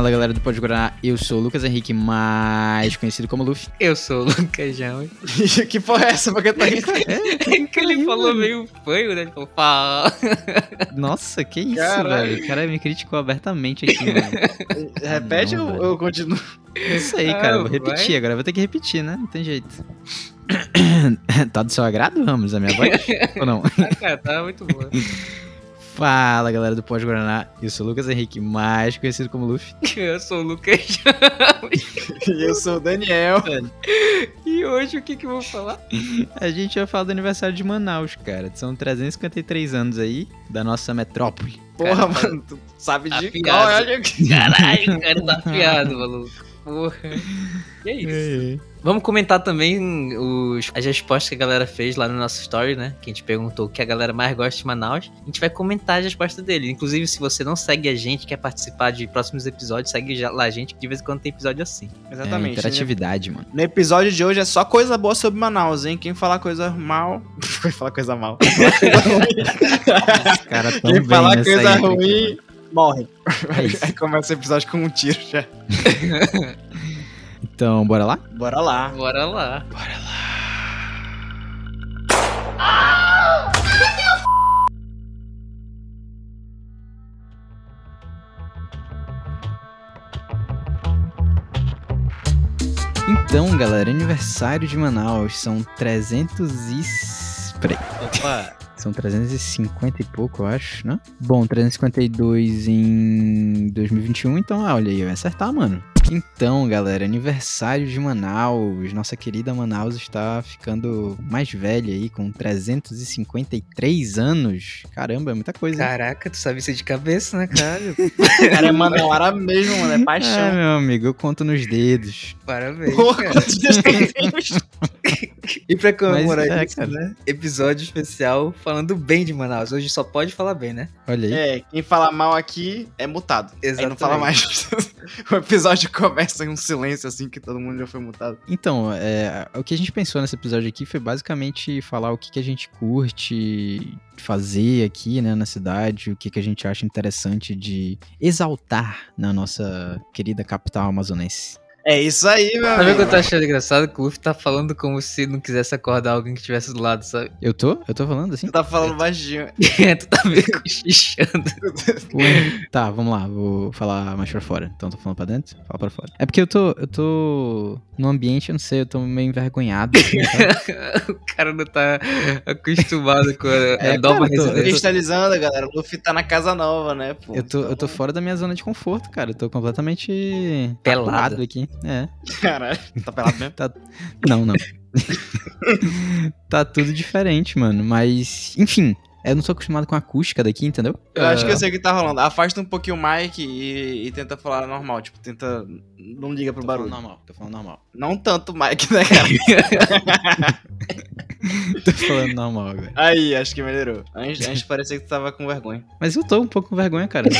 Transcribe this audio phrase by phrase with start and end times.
[0.00, 3.68] Fala galera do Pode Guaraná, eu sou o Lucas Henrique, mais conhecido como Luffy.
[3.78, 5.06] Eu sou o Lucas Jão.
[5.68, 6.32] que porra é essa?
[6.32, 6.86] Porque tá rindo?
[7.52, 9.20] É que ele falou meio fanho, né?
[9.20, 10.10] Ele falou, fala.
[10.96, 12.30] Nossa, que isso, Caralho.
[12.30, 12.44] velho.
[12.44, 14.90] O cara me criticou abertamente aqui, mano.
[15.02, 16.38] Repete não, ou eu continuo?
[16.90, 17.56] Não sei, Ah, cara.
[17.56, 18.16] eu Vou repetir vai.
[18.16, 18.32] agora.
[18.32, 19.18] eu Vou ter que repetir, né?
[19.20, 19.84] Não tem jeito.
[21.52, 22.88] tá do seu agrado, Ramos, a minha voz?
[23.38, 23.62] Ou não?
[23.78, 24.88] Ah, cara, tá muito boa.
[26.00, 29.74] Fala galera do Pode Guaraná, eu sou o Lucas Henrique, mais conhecido como Luffy.
[29.98, 30.98] Eu sou o Lucas.
[32.26, 33.42] E eu sou o Daniel.
[34.46, 35.78] E hoje o que que eu vou falar?
[36.36, 38.50] A gente vai falar do aniversário de Manaus, cara.
[38.54, 41.60] São 353 anos aí da nossa metrópole.
[41.76, 43.42] Porra, Cara, mano, tu sabe de afiado.
[43.44, 44.00] qual?
[44.00, 44.24] Que...
[44.28, 46.30] Caralho, cara tá afiado, maluco.
[46.64, 46.96] Porra.
[47.84, 48.70] E é isso.
[48.82, 52.94] Vamos comentar também os, as respostas que a galera fez lá no nosso story, né?
[53.02, 55.10] Que a gente perguntou o que a galera mais gosta de Manaus.
[55.22, 56.70] A gente vai comentar as respostas dele.
[56.70, 60.44] Inclusive, se você não segue a gente, quer participar de próximos episódios, segue já lá
[60.44, 61.90] a gente, que de vez em quando tem episódio assim.
[62.10, 62.52] É, Exatamente.
[62.52, 63.46] interatividade, mano.
[63.52, 65.98] No episódio de hoje é só coisa boa sobre Manaus, hein?
[65.98, 67.22] Quem falar coisa mal.
[67.62, 68.38] Vai falar coisa mal.
[70.32, 72.38] Os caras tão Quem bem falar coisa aqui, ruim,
[72.72, 73.06] morre.
[73.56, 73.84] É isso.
[73.84, 75.44] Aí começa o episódio com um tiro já.
[77.42, 78.18] Então, bora lá?
[78.38, 78.88] Bora lá.
[78.88, 79.66] Bora lá.
[93.08, 95.38] Então, galera, aniversário de Manaus.
[95.38, 97.19] São 300 e...
[97.60, 97.76] Peraí.
[98.02, 98.52] Opa.
[98.80, 100.98] São 350 e pouco, eu acho, né?
[101.20, 105.84] Bom, 352 em 2021, então, ah, olha aí, eu ia acertar, mano.
[106.10, 108.90] Então, galera, aniversário de Manaus.
[108.94, 114.82] Nossa querida Manaus está ficando mais velha aí, com 353 anos.
[114.94, 115.80] Caramba, é muita coisa.
[115.82, 115.86] hein?
[115.88, 117.82] Caraca, tu sabe isso de cabeça, né, cara?
[118.50, 119.92] Cara, é Manauara mesmo, mano.
[119.92, 120.54] É Ah, paixão.
[120.54, 122.34] meu amigo, eu conto nos dedos.
[122.46, 123.32] Parabéns, Porra, cara.
[123.34, 124.08] quantos dias tem?
[125.68, 126.88] E pra comemorar Mas, é, isso, cara.
[126.88, 127.14] né?
[127.26, 129.72] Episódio especial falando bem de Manaus.
[129.72, 130.88] Hoje só pode falar bem, né?
[131.06, 131.32] Olha aí.
[131.32, 133.52] É, quem fala mal aqui é mutado.
[133.62, 133.98] Aí não Exatamente.
[133.98, 134.68] fala mais.
[135.30, 138.38] o episódio começa em um silêncio assim que todo mundo já foi mutado.
[138.48, 142.30] Então, é, o que a gente pensou nesse episódio aqui foi basicamente falar o que,
[142.30, 146.84] que a gente curte fazer aqui, né, na cidade, o que, que a gente acha
[146.84, 151.58] interessante de exaltar na nossa querida capital amazonense.
[151.84, 153.88] É isso aí, meu Sabe o que eu tô achando engraçado?
[153.88, 157.02] Que o Luffy tá falando como se não quisesse acordar alguém que estivesse do lado,
[157.04, 157.30] sabe?
[157.40, 157.78] Eu tô?
[157.88, 158.46] Eu tô falando assim?
[158.48, 159.46] Tu tá falando baixinho.
[159.98, 161.44] tu tá meio cochichando.
[162.70, 164.70] Tá, vamos lá, vou falar mais pra fora.
[164.76, 165.56] Então, tô falando pra dentro?
[165.66, 166.12] Fala pra fora.
[166.18, 169.98] É porque eu tô, eu tô num ambiente, eu não sei, eu tô meio envergonhado.
[169.98, 170.18] assim,
[171.12, 171.98] o cara não tá
[172.46, 174.62] acostumado com a, É, a nova cara, eu tô- residência.
[174.64, 175.66] Cristalizando, galera.
[175.66, 177.14] O Luffy tá na casa nova, né?
[177.14, 179.30] Pô, eu, tô, eu tô fora da minha zona de conforto, cara.
[179.30, 181.42] Eu tô completamente Pelado.
[181.42, 181.68] aqui.
[181.84, 182.08] É.
[182.40, 183.54] Caralho, tá pelado mesmo?
[184.28, 184.54] Não, não.
[186.48, 187.82] tá tudo diferente, mano.
[187.82, 188.94] Mas, enfim,
[189.24, 190.98] eu não sou acostumado com a acústica daqui, entendeu?
[191.14, 192.20] Eu acho que eu sei o que tá rolando.
[192.20, 195.02] Afasta um pouquinho o mic e, e tenta falar normal.
[195.02, 195.66] Tipo, tenta.
[195.98, 196.88] Não liga pro Tô barulho.
[196.88, 197.86] falando normal, tô falando normal.
[197.94, 200.60] Não tanto o mic, né, cara?
[201.84, 202.92] tô falando normal agora.
[202.96, 204.04] Aí, acho que melhorou.
[204.14, 205.84] Antes, antes parecia que tu tava com vergonha.
[206.00, 207.28] Mas eu tô um pouco com vergonha, cara.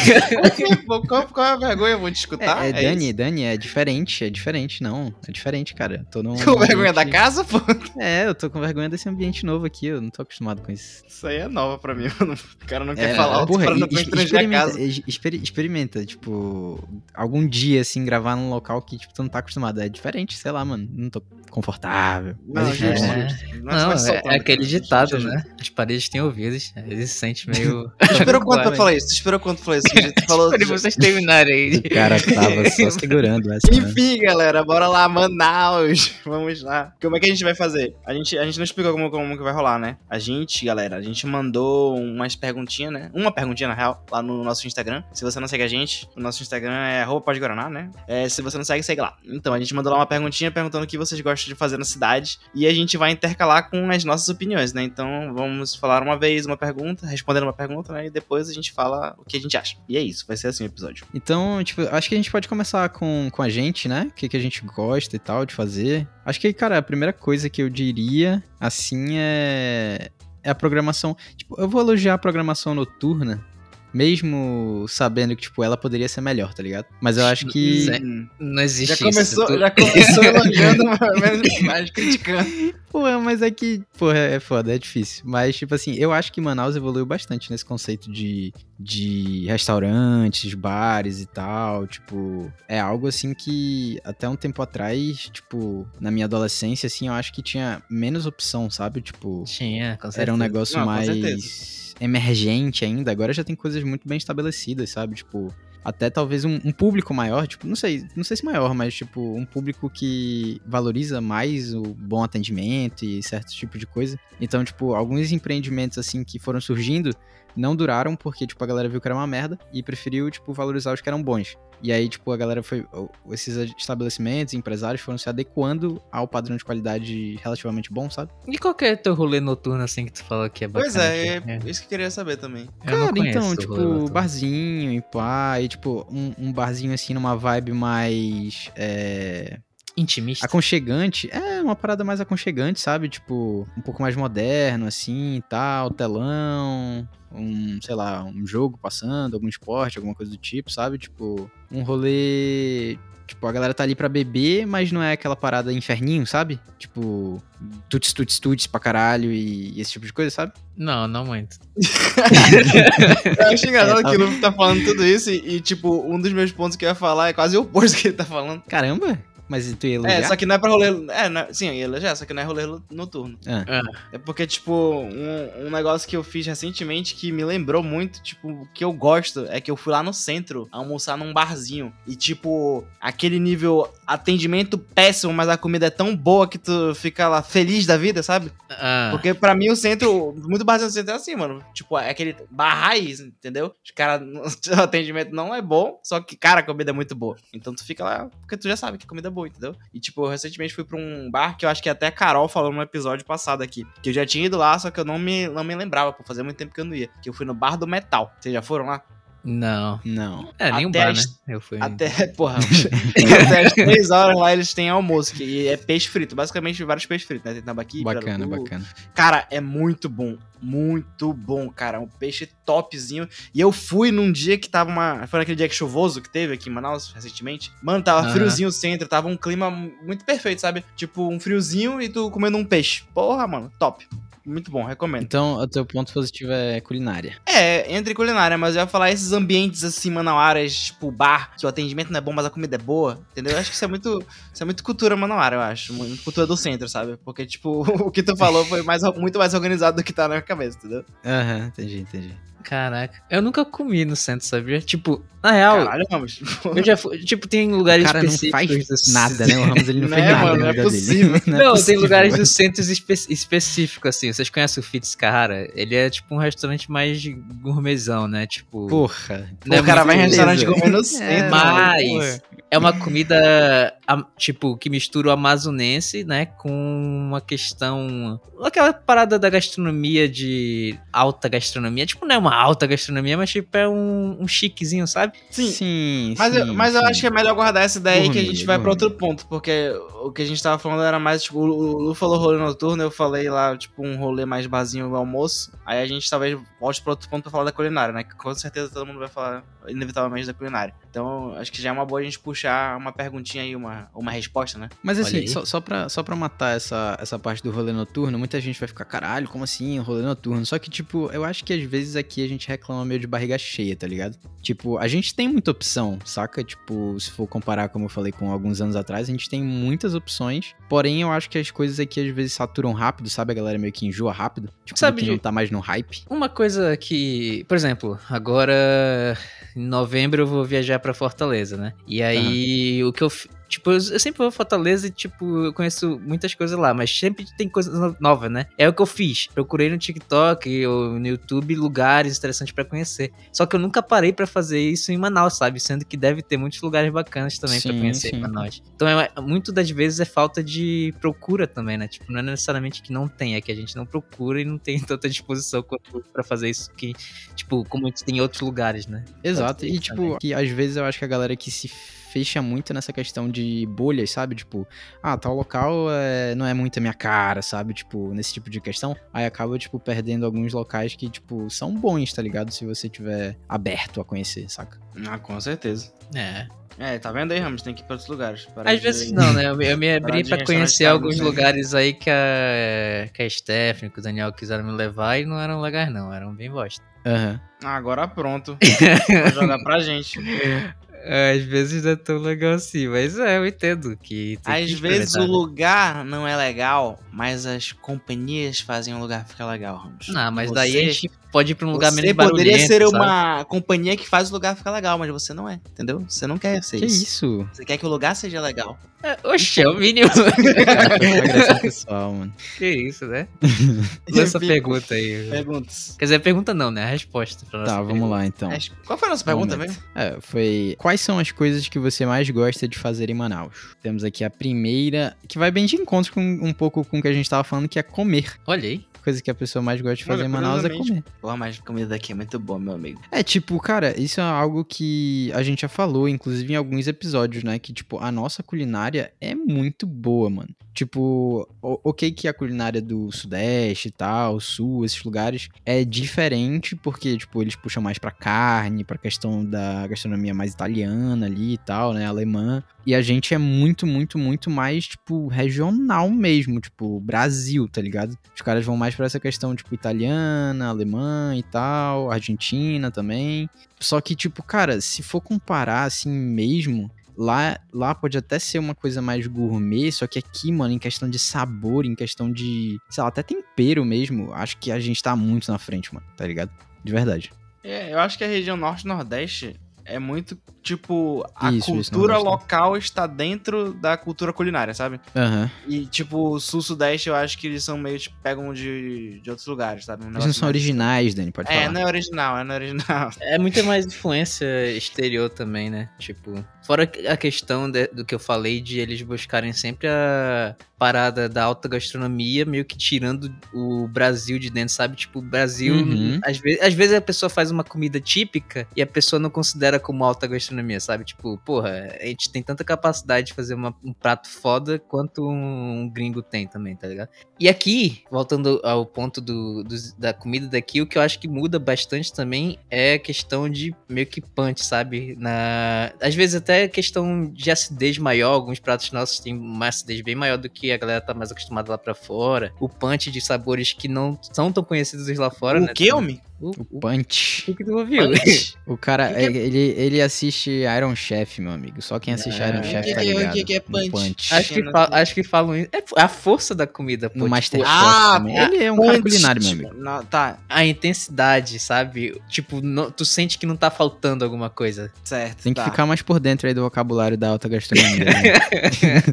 [1.07, 1.93] Qual, qual é a vergonha?
[1.93, 2.65] Eu vou te escutar?
[2.65, 3.15] é, é, Dani, isso?
[3.15, 5.15] Dani, é diferente, é diferente, não.
[5.27, 5.97] É diferente, cara.
[5.97, 6.37] Eu tô num.
[6.37, 7.61] Com vergonha da casa, pô?
[7.99, 11.03] É, eu tô com vergonha desse ambiente novo aqui, eu não tô acostumado com isso.
[11.07, 12.09] Isso aí é nova pra mim.
[12.19, 12.35] mano.
[12.63, 14.81] O cara não quer É, falar porra, pra não e- experimenta, casa.
[14.81, 16.83] e- experi- experimenta, tipo,
[17.13, 19.81] algum dia, assim, gravar num local que, tipo, tu não tá acostumado.
[19.81, 20.89] É diferente, sei lá, mano.
[20.93, 21.21] Não tô
[21.51, 22.37] confortável.
[22.47, 23.29] Mas Não, enfim, lá.
[23.29, 23.65] justo.
[23.65, 24.69] Não, vai é, é aquele cara.
[24.69, 25.43] ditado, né?
[25.61, 26.73] As paredes têm ouvidos.
[26.77, 27.91] Aí Ele se sente meio.
[27.99, 29.09] Tu esperou quanto pra falar isso?
[29.09, 30.15] Tu esperou quanto pra falar isso?
[30.15, 30.47] Tu falou...
[30.55, 31.77] Espere vocês terminarem aí.
[31.79, 33.79] O cara tava só segurando essa, né?
[33.79, 36.13] Enfim, galera, bora lá, Manaus.
[36.25, 36.93] Vamos lá.
[37.03, 37.95] Como é que a gente vai fazer?
[38.07, 39.97] A gente, a gente não explicou como, como que vai rolar, né?
[40.09, 43.11] A gente, galera, a gente mandou umas perguntinhas, né?
[43.15, 45.03] Uma perguntinha, na real, lá no nosso Instagram.
[45.13, 47.91] Se você não segue a gente, o nosso Instagram é arroba Pode Guaraná, né?
[48.07, 49.17] É, se você não segue, segue lá.
[49.25, 51.85] Então, a gente mandou lá uma perguntinha perguntando o que vocês gostam de fazer na
[51.85, 52.39] cidade.
[52.55, 54.83] E a gente vai intercalar com as nossas opiniões, né?
[54.83, 58.07] Então, vamos falar uma vez uma pergunta, respondendo uma pergunta, né?
[58.07, 59.77] E depois a gente fala o que a gente acha.
[59.89, 61.07] E é isso, vai ser assim o episódio.
[61.15, 64.09] Então, tipo, acho que a gente pode começar com, com a gente, né?
[64.11, 66.07] O que, que a gente gosta e tal de fazer.
[66.25, 70.11] Acho que, cara, a primeira coisa que eu diria, assim, é.
[70.43, 71.17] É a programação.
[71.37, 73.45] Tipo, eu vou elogiar a programação noturna.
[73.93, 76.87] Mesmo sabendo que, tipo, ela poderia ser melhor, tá ligado?
[77.01, 77.83] Mas eu acho que.
[77.83, 78.01] Zé.
[78.39, 79.53] Não existe Já começou, isso.
[79.55, 82.51] Tu- já começou elogiando, mas, mas criticando.
[82.91, 85.23] Porra, mas é que, porra, é foda, é difícil.
[85.25, 91.21] Mas, tipo assim, eu acho que Manaus evoluiu bastante nesse conceito de, de restaurantes, bares
[91.21, 91.87] e tal.
[91.87, 97.13] Tipo, é algo assim que até um tempo atrás, tipo, na minha adolescência, assim, eu
[97.13, 99.01] acho que tinha menos opção, sabe?
[99.01, 100.23] Tipo, Tinha, com certeza.
[100.23, 101.90] era um negócio Não, com mais certeza.
[102.01, 103.11] Emergente ainda.
[103.11, 105.17] Agora já tem coisas muito bem estabelecidas, sabe?
[105.17, 105.55] Tipo,
[105.85, 109.35] até talvez um, um público maior, tipo, não sei, não sei se maior, mas tipo,
[109.35, 114.19] um público que valoriza mais o bom atendimento e certo tipo de coisa.
[114.41, 117.15] Então, tipo, alguns empreendimentos assim que foram surgindo
[117.57, 120.93] não duraram porque, tipo, a galera viu que era uma merda e preferiu, tipo, valorizar
[120.93, 121.57] os que eram bons.
[121.83, 122.87] E aí, tipo, a galera foi.
[123.31, 128.31] Esses estabelecimentos, empresários foram se adequando ao padrão de qualidade relativamente bom, sabe?
[128.47, 130.93] E qual que é teu rolê noturno, assim, que tu falou que é bacana?
[130.93, 131.51] Pois é, aqui?
[131.51, 132.69] é isso que eu queria saber também.
[132.85, 137.15] Eu não Cara, então, o tipo, barzinho e pá, e tipo, um, um barzinho assim
[137.15, 138.71] numa vibe mais.
[138.77, 139.59] É,
[140.01, 140.47] Intimista.
[140.47, 141.29] aconchegante.
[141.33, 143.09] É, uma parada mais aconchegante, sabe?
[143.09, 149.35] Tipo, um pouco mais moderno, assim e tal, telão, um, sei lá, um jogo passando,
[149.35, 150.99] algum esporte, alguma coisa do tipo, sabe?
[150.99, 152.99] Tipo, um rolê.
[153.27, 156.59] Tipo, a galera tá ali pra beber, mas não é aquela parada inferninho, sabe?
[156.77, 157.41] Tipo,
[157.89, 160.53] tuts, tuts, tuts pra caralho e, e esse tipo de coisa, sabe?
[160.77, 161.57] Não, não muito.
[163.39, 166.05] Eu acho engraçado É, tá- que o Luffy tá falando tudo isso e, e, tipo,
[166.13, 168.17] um dos meus pontos que eu ia falar é quase o oposto do que ele
[168.17, 168.63] tá falando.
[168.69, 169.19] Caramba!
[169.51, 170.29] Mas tu ia É, elogiar?
[170.29, 170.87] só que não é pra rolê.
[171.11, 173.37] É, não é- sim, eu ia elogiar, só que não é rolê noturno.
[173.47, 173.65] Ah.
[174.13, 178.49] É porque, tipo, um, um negócio que eu fiz recentemente que me lembrou muito, tipo,
[178.49, 181.93] o que eu gosto é que eu fui lá no centro almoçar num barzinho.
[182.07, 187.27] E, tipo, aquele nível atendimento péssimo, mas a comida é tão boa que tu fica
[187.29, 188.53] lá feliz da vida, sabe?
[188.71, 191.61] Ah, Porque pra mim o centro, muito barzinho no centro é assim, mano.
[191.75, 193.75] Tipo, é aquele bar raiz, entendeu?
[193.85, 194.23] Os caras,
[194.79, 197.37] o atendimento não é bom, só que, cara, a comida é muito boa.
[197.53, 199.75] Então tu fica lá, porque tu já sabe que a comida é boa, entendeu?
[199.93, 202.49] E, tipo, eu recentemente fui pra um bar que eu acho que até a Carol
[202.49, 203.87] falou no episódio passado aqui.
[204.03, 206.23] Que eu já tinha ido lá, só que eu não me, não me lembrava, pô.
[206.25, 207.09] Fazia muito tempo que eu não ia.
[207.23, 208.33] Que eu fui no Bar do Metal.
[208.39, 209.03] Vocês já foram lá?
[209.45, 210.01] Não.
[210.05, 210.53] Não.
[210.59, 211.33] É, nem um Até bar, as- né?
[211.49, 211.79] Eu fui.
[211.81, 212.59] Até, porra,
[213.47, 216.35] até as três horas lá eles têm almoço, que é peixe frito.
[216.37, 217.55] Basicamente, vários peixes fritos, né?
[217.55, 218.87] Tem tambaqui, Bacana, pirarucu, bacana.
[219.15, 220.37] Cara, é muito bom.
[220.63, 221.99] Muito bom, cara.
[221.99, 223.27] Um peixe topzinho.
[223.55, 225.27] E eu fui num dia que tava uma.
[225.27, 227.73] Foi naquele dia que chuvoso que teve aqui em Manaus recentemente.
[227.83, 228.33] Mano, tava Aham.
[228.33, 230.85] friozinho o centro, tava um clima muito perfeito, sabe?
[230.95, 233.05] Tipo, um friozinho e tu comendo um peixe.
[233.15, 234.07] Porra, mano, top.
[234.45, 235.23] Muito bom, recomendo.
[235.23, 237.37] Então, o teu ponto positivo é culinária.
[237.47, 241.69] É, entre culinária, mas eu ia falar esses ambientes assim, manauaras, tipo bar, que o
[241.69, 243.53] atendimento não é bom, mas a comida é boa, entendeu?
[243.53, 245.93] Eu acho que isso é muito, isso é muito cultura manauara, eu acho.
[245.93, 247.17] Muito cultura do centro, sabe?
[247.25, 250.37] Porque, tipo, o que tu falou foi mais, muito mais organizado do que tá na
[250.37, 251.05] minha cabeça, entendeu?
[251.25, 252.50] Aham, entendi, entendi.
[252.63, 253.15] Caraca.
[253.31, 254.81] Eu nunca comi no centro, sabia?
[254.81, 256.41] Tipo, na real, Caralho, vamos.
[256.77, 257.19] eu já fui.
[257.19, 258.87] Tipo, tem lugares O cara não específicos.
[258.87, 259.57] faz do- nada, né?
[259.59, 261.33] O Ramos ele não Né, fez nada mano, na não é possível.
[261.41, 261.43] dele.
[261.47, 262.43] Não, tem possível, lugares velho.
[262.43, 264.33] dos centros espe específicos, assim.
[264.33, 265.69] Vocês conhecem o Fitz Carrara?
[265.75, 267.23] Ele é tipo um restaurante mais
[267.63, 268.47] gourmetzão, né?
[268.47, 268.87] Tipo.
[268.89, 269.49] Porra.
[269.67, 271.25] Né, o cara vai em restaurante comer no centro.
[271.27, 273.95] É, Mas é uma comida,
[274.37, 278.41] tipo, que mistura o amazonense, né, com uma questão...
[278.63, 282.05] Aquela parada da gastronomia de alta gastronomia.
[282.07, 285.39] Tipo, não é uma alta gastronomia, mas tipo, é um, um chiquezinho, sabe?
[285.51, 285.71] Sim.
[285.71, 286.35] sim.
[286.39, 287.07] Mas, eu, sim, mas eu sim.
[287.07, 289.05] acho que é melhor guardar essa ideia aí que a gente vai pra gourmet.
[289.05, 289.93] outro ponto, porque
[290.23, 293.11] o que a gente tava falando era mais, tipo, o Lu falou rolê noturno, eu
[293.11, 297.29] falei lá, tipo, um rolê mais barzinho almoço, aí a gente talvez volte pra outro
[297.29, 300.55] ponto pra falar da culinária, né, que com certeza todo mundo vai falar inevitavelmente da
[300.55, 300.95] culinária.
[301.11, 304.31] Então, acho que já é uma boa a gente puxar uma perguntinha aí, uma, uma
[304.31, 304.89] resposta, né?
[305.03, 308.61] Mas assim, só, só, pra, só pra matar essa, essa parte do rolê noturno, muita
[308.61, 310.65] gente vai ficar, caralho, como assim, rolê noturno?
[310.65, 313.57] Só que, tipo, eu acho que às vezes aqui a gente reclama meio de barriga
[313.59, 314.37] cheia, tá ligado?
[314.63, 316.63] Tipo, a gente tem muita opção, saca?
[316.63, 320.15] Tipo, se for comparar, como eu falei, com alguns anos atrás, a gente tem muitas
[320.15, 320.75] opções.
[320.89, 323.53] Porém, eu acho que as coisas aqui às vezes saturam rápido, sabe?
[323.53, 324.71] A galera meio que enjoa rápido.
[324.85, 326.23] Tipo, Sabe que não tá mais no hype.
[326.29, 329.37] Uma coisa que, por exemplo, agora
[329.75, 331.93] em novembro eu vou viajar pra Fortaleza, né?
[332.07, 333.31] E aí o que eu
[333.71, 337.17] Tipo, eu eu sempre vou a Fortaleza e, tipo, eu conheço muitas coisas lá, mas
[337.17, 338.67] sempre tem coisas no- novas, né?
[338.77, 339.47] É o que eu fiz.
[339.47, 343.33] Procurei no TikTok ou no YouTube lugares interessantes pra conhecer.
[343.53, 345.79] Só que eu nunca parei pra fazer isso em Manaus, sabe?
[345.79, 348.37] Sendo que deve ter muitos lugares bacanas também pra Sim, conhecer sim.
[348.37, 348.83] em Manaus.
[348.97, 352.09] Então, é, muito das vezes é falta de procura também, né?
[352.09, 354.79] Tipo, não é necessariamente que não tem, é que a gente não procura e não
[354.79, 355.85] tem tanta disposição
[356.33, 357.15] pra fazer isso que,
[357.55, 359.25] tipo, como a gente tem em outros lugares, né?
[359.45, 359.87] Exato.
[359.87, 360.39] E, tipo, também.
[360.41, 361.89] que às vezes eu acho que a galera que se
[362.31, 364.55] fecha muito nessa questão de bolhas, sabe?
[364.55, 364.87] Tipo,
[365.23, 367.95] ah, tal local é, não é muito a minha cara, sabe?
[367.95, 369.17] Tipo, nesse tipo de questão.
[369.33, 372.71] Aí acaba, tipo, perdendo alguns locais que, tipo, são bons, tá ligado?
[372.71, 374.99] Se você tiver aberto a conhecer, saca?
[375.27, 376.13] Ah, com certeza.
[376.35, 376.67] É.
[376.99, 377.81] É, tá vendo aí, Ramos?
[377.81, 378.67] Tem que ir pra outros lugares.
[378.67, 379.65] Parar Às vezes não, né?
[379.65, 381.45] Eu, eu me abri pra conhecer alguns né?
[381.45, 385.59] lugares aí que a, que a Stephanie, que o Daniel quiseram me levar e não
[385.59, 386.33] eram legais, não.
[386.33, 387.03] Eram bem bosta.
[387.25, 387.61] Aham.
[387.83, 388.77] Ah, agora pronto.
[389.29, 390.39] Vai jogar pra gente.
[391.25, 394.59] Às vezes não é tão legal assim, mas é, eu entendo que.
[394.65, 395.47] tem Às que vezes o né?
[395.47, 400.29] lugar não é legal, mas as companhias fazem o lugar ficar legal, Ramos.
[400.29, 402.87] Não, mas Você- daí a gente pode ir pra um lugar você menos poderia barulhento,
[402.87, 403.17] ser sabe?
[403.17, 406.25] uma companhia que faz o lugar ficar legal, mas você não é, entendeu?
[406.29, 407.23] Você não quer ser Que isso.
[407.25, 407.69] isso?
[407.73, 408.99] Você quer que o lugar seja legal.
[409.23, 410.31] É, Oxe, é o mínimo.
[411.83, 412.53] Pessoal, mano.
[412.79, 413.47] que isso, né?
[414.31, 415.49] Lança essa pergunta aí.
[415.51, 416.15] Perguntas.
[416.19, 417.05] Quer dizer, pergunta não, né?
[417.05, 418.31] A resposta pra nossa Tá, vamos pergunta.
[418.35, 418.71] lá então.
[419.07, 419.91] Qual foi a nossa pergunta Momento.
[419.91, 420.03] mesmo?
[420.15, 420.95] É, foi.
[420.99, 423.95] Quais são as coisas que você mais gosta de fazer em Manaus?
[424.03, 427.29] Temos aqui a primeira, que vai bem de encontro com um pouco com o que
[427.29, 428.55] a gente tava falando, que é comer.
[428.67, 429.05] Olha aí.
[429.23, 431.23] Coisa que a pessoa mais gosta de fazer Olha, em Manaus é comer.
[431.41, 433.21] Pô, mas a comida daqui é muito boa, meu amigo.
[433.31, 437.65] É, tipo, cara, isso é algo que a gente já falou, inclusive em alguns episódios,
[437.65, 437.79] né?
[437.79, 440.69] Que, tipo, a nossa culinária é muito boa, mano.
[440.93, 446.95] Tipo, o- ok que a culinária do Sudeste e tal, Sul, esses lugares, é diferente,
[446.97, 451.79] porque, tipo, eles puxam mais pra carne, pra questão da gastronomia mais italiana ali e
[451.79, 452.27] tal, né?
[452.27, 452.83] Alemã.
[453.07, 458.37] E a gente é muito, muito, muito mais, tipo, regional mesmo, tipo, Brasil, tá ligado?
[458.55, 463.69] Os caras vão mais pra essa questão, tipo, italiana, alemã e tal, argentina também.
[463.99, 468.95] Só que, tipo, cara, se for comparar assim mesmo, lá, lá pode até ser uma
[468.95, 473.23] coisa mais gourmet, só que aqui, mano, em questão de sabor, em questão de, sei
[473.23, 476.71] lá, até tempero mesmo, acho que a gente tá muito na frente, mano, tá ligado?
[477.03, 477.51] De verdade.
[477.83, 479.81] É, eu acho que a região norte-nordeste
[480.11, 482.51] é muito, tipo, a Isso, isso, cultura Nordeste.
[482.63, 485.21] local está dentro da cultura culinária, sabe?
[485.35, 485.71] Aham.
[485.87, 489.67] E, tipo, o sul-sudeste eu acho que eles são meio, tipo, pegam de, de outros
[489.67, 490.25] lugares, sabe?
[490.25, 491.93] Um Eles não são mais- originais, Dani, pode É, falar.
[491.93, 493.31] não é original, é não é original.
[493.41, 496.09] É muito mais influência exterior também, né?
[496.19, 501.49] Tipo, fora a questão de- do que eu falei de eles buscarem sempre a parada
[501.49, 505.17] da alta gastronomia, meio que tirando o Brasil de dentro, sabe?
[505.17, 506.39] Tipo, o Brasil, Uhum.
[506.45, 509.99] às, vezes, às vezes a pessoa faz uma comida típica e a pessoa não considera
[510.01, 511.25] como alta gastronomia, sabe?
[511.25, 516.09] Tipo, porra, a gente tem tanta capacidade de fazer uma- um prato foda quanto um,
[516.13, 517.29] gringo tem também, tá ligado?
[517.59, 521.47] E aqui, voltando ao ponto do, dos- da comida daqui, o que eu acho que
[521.47, 525.37] muda bastante também é a questão de meio que punch, sabe?
[525.39, 530.35] Na, às vezes até questão de acidez maior, alguns pratos nossos têm uma acidez bem
[530.35, 532.73] maior do que a galera tá mais acostumada lá pra fora.
[532.81, 535.93] O punch de sabores que não são tão conhecidos lá fora, o né?
[535.95, 536.41] que, homem?
[536.61, 537.71] O, O o, punch.
[537.71, 538.25] o que tu ouviu?
[538.87, 542.03] O cara, Que que é- ele, ele assiste Iron Chef, meu amigo.
[542.03, 542.69] Só quem assiste É.
[542.69, 543.53] Iron O Chef que tá que é- o ligado.
[543.55, 544.55] que que é no punch?
[544.55, 545.89] Acho que, fa- acho que falam isso.
[545.93, 547.39] É a força da comida, pô.
[547.39, 548.57] No tipo, Masterchef Ah, também.
[548.59, 549.95] Ele é um cara culinário, meu amigo.
[549.95, 552.41] Não, tá, a intensidade, sabe?
[552.49, 555.11] Tipo, no- tu sente que não tá faltando alguma coisa.
[555.25, 555.63] certo.
[555.63, 555.85] Tem que tá.
[555.89, 558.25] ficar mais por dentro aí do vocabulário da alta gastronomia.
[558.25, 558.33] né?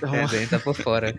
[0.00, 1.14] É, daí tá por fora.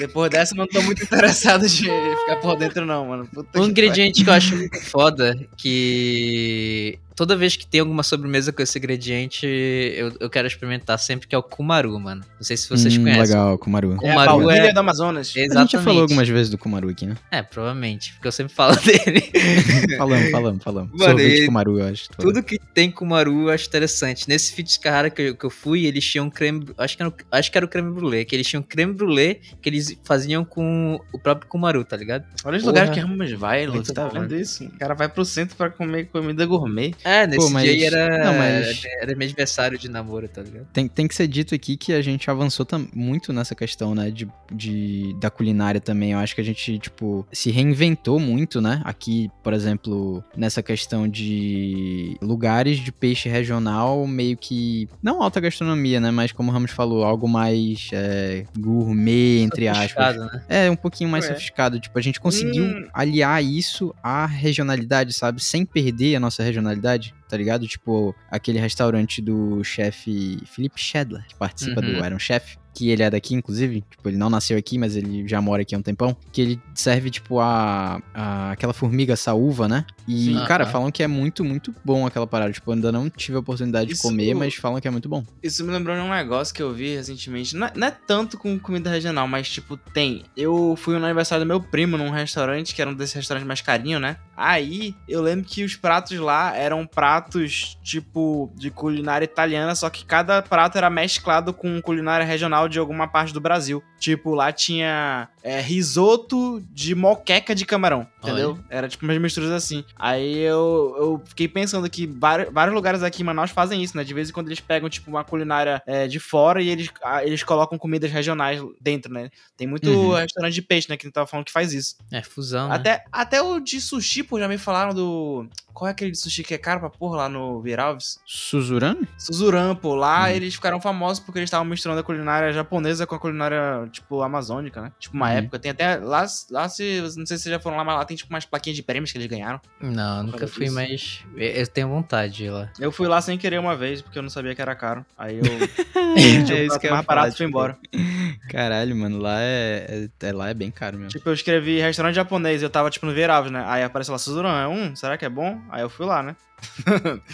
[0.00, 3.28] Depois dessa, eu não tô muito interessado de ficar por dentro, não, mano.
[3.32, 8.02] Puta Um que ingrediente que eu acho muito foda, que toda vez que tem alguma
[8.02, 12.22] sobremesa com esse ingrediente, eu, eu quero experimentar sempre, que é o kumaru, mano.
[12.38, 13.20] Não sei se vocês Hum, conhecem.
[13.22, 13.92] Legal, Kumaru.
[13.92, 15.28] É a Kumaru é- do Amazonas.
[15.36, 15.56] Exatamente.
[15.58, 17.16] A gente já falou algumas vezes do Kumaru aqui, né?
[17.30, 19.30] É, provavelmente, porque eu sempre falo dele.
[19.98, 20.90] falamos, falamos, falamos.
[20.92, 22.08] Mano, Sorvete e- Kumaru, eu acho.
[22.18, 24.26] Tudo que tem kumaru eu acho interessante.
[24.26, 26.64] Nesse Fit Carrara que eu, que eu fui, eles tinham creme.
[26.78, 28.24] Acho que, era, o- acho que era o creme brulee.
[28.24, 32.24] Que eles tinham creme brulee que eles faziam com o próprio kumaru, tá ligado?
[32.46, 33.82] Olha os lugares que Ramos vai, Lu.
[33.82, 34.64] Tá vendo isso?
[34.64, 36.94] O cara vai pro centro pra comer comida gourmet.
[37.04, 40.66] É, nesse mas- dia aí era, não, mas- era meu aniversário de namoro, tá ligado?
[40.72, 44.10] Tem, tem que ser dito aqui que a gente avançou tam- muito nessa questão, né,
[44.10, 46.12] de, de, da culinária também.
[46.12, 48.80] Eu acho que a gente, tipo, se reinventou muito, né?
[48.84, 54.88] Aqui, por exemplo, nessa questão de lugares de peixe regional, meio que.
[55.02, 56.10] Não alta gastronomia, né?
[56.10, 59.80] Mas como o Ramos falou, algo mais é, gourmet, entre aspas.
[59.90, 60.42] Sofisticado, né?
[60.48, 61.30] É, um pouquinho mais Ué.
[61.32, 61.80] sofisticado.
[61.80, 62.86] Tipo, a gente conseguiu Hum.
[62.92, 65.42] aliar isso à regionalidade, sabe?
[65.42, 67.66] Sem perder a nossa regionalidade, verdade tá ligado?
[67.66, 71.94] Tipo, aquele restaurante do chefe Felipe Schedler, que participa Uhum.
[72.00, 72.58] do Iron Chef.
[72.72, 73.82] Que ele é daqui, inclusive.
[73.90, 76.16] Tipo, ele não nasceu aqui, mas ele já mora aqui há um tempão.
[76.30, 79.84] Que ele serve, tipo, a, a- aquela formiga saúva, né?
[80.06, 80.44] E, Sim.
[80.46, 80.72] cara, Aham.
[80.72, 82.52] falam que é muito, muito bom aquela parada.
[82.52, 85.24] Tipo, ainda não tive a oportunidade de Isso- comer, mas falam que é muito bom.
[85.42, 87.56] Isso me lembrou de um negócio que eu vi recentemente.
[87.56, 90.22] Não é, não é tanto com comida regional, mas tipo, tem.
[90.36, 93.60] Eu fui no aniversário do meu primo num restaurante, que era um desses restaurantes mais
[93.60, 94.16] carinho, né?
[94.36, 97.19] Aí eu lembro que os pratos lá eram pratos,
[97.82, 103.06] tipo, de culinária italiana, só que cada prato era mesclado com culinária regional de alguma
[103.08, 103.82] parte do Brasil.
[103.98, 108.52] Tipo, lá tinha é, risoto de moqueca de camarão, entendeu?
[108.52, 108.64] Olha.
[108.70, 109.84] Era tipo umas misturas assim.
[109.94, 114.02] Aí eu, eu fiquei pensando que vários, vários lugares aqui em Manaus fazem isso, né?
[114.04, 117.24] De vez em quando eles pegam, tipo, uma culinária é, de fora e eles, ah,
[117.24, 119.28] eles colocam comidas regionais dentro, né?
[119.56, 120.14] Tem muito Uhum.
[120.14, 120.96] restaurante de peixe, né?
[120.96, 121.96] Que a gente tava falando que faz isso.
[122.10, 122.74] É, fusão, né?
[122.76, 125.46] Até, até o de sushi, pô, já me falaram do.
[125.72, 128.20] Qual é aquele de sushi que é caro pra porra lá no Viralves?
[128.26, 129.06] Suzurano?
[129.18, 129.94] Suzuran, pô.
[129.94, 130.28] Lá Hum.
[130.28, 134.80] eles ficaram famosos porque eles estavam misturando a culinária japonesa com a culinária, tipo, amazônica,
[134.80, 134.92] né?
[134.98, 135.36] Tipo, uma Uhum.
[135.38, 135.58] época.
[135.58, 135.96] Tem até.
[135.96, 137.00] Lá, lá se.
[137.16, 139.12] Não sei se vocês já foram lá, mas lá tem, tipo, umas plaquinhas de prêmios
[139.12, 139.60] que eles ganharam.
[139.80, 140.74] Não, nunca fui, disso.
[140.74, 142.70] mas eu eu tenho vontade de ir lá.
[142.78, 145.04] Eu fui lá sem querer uma vez, porque eu não sabia que era caro.
[145.16, 145.44] Aí eu.
[146.60, 147.78] É isso que eu mais barato e fui tipo, embora.
[148.48, 151.10] Caralho, mano, lá é, é, é- lá é bem caro mesmo.
[151.10, 153.62] Tipo, eu escrevi restaurante japonês e eu tava, tipo, no Viralves, né?
[153.66, 154.94] Aí apareceu lá, Suzuran, é um?
[154.96, 155.59] Será que é bom?
[155.68, 156.36] Aí eu fui lá, né?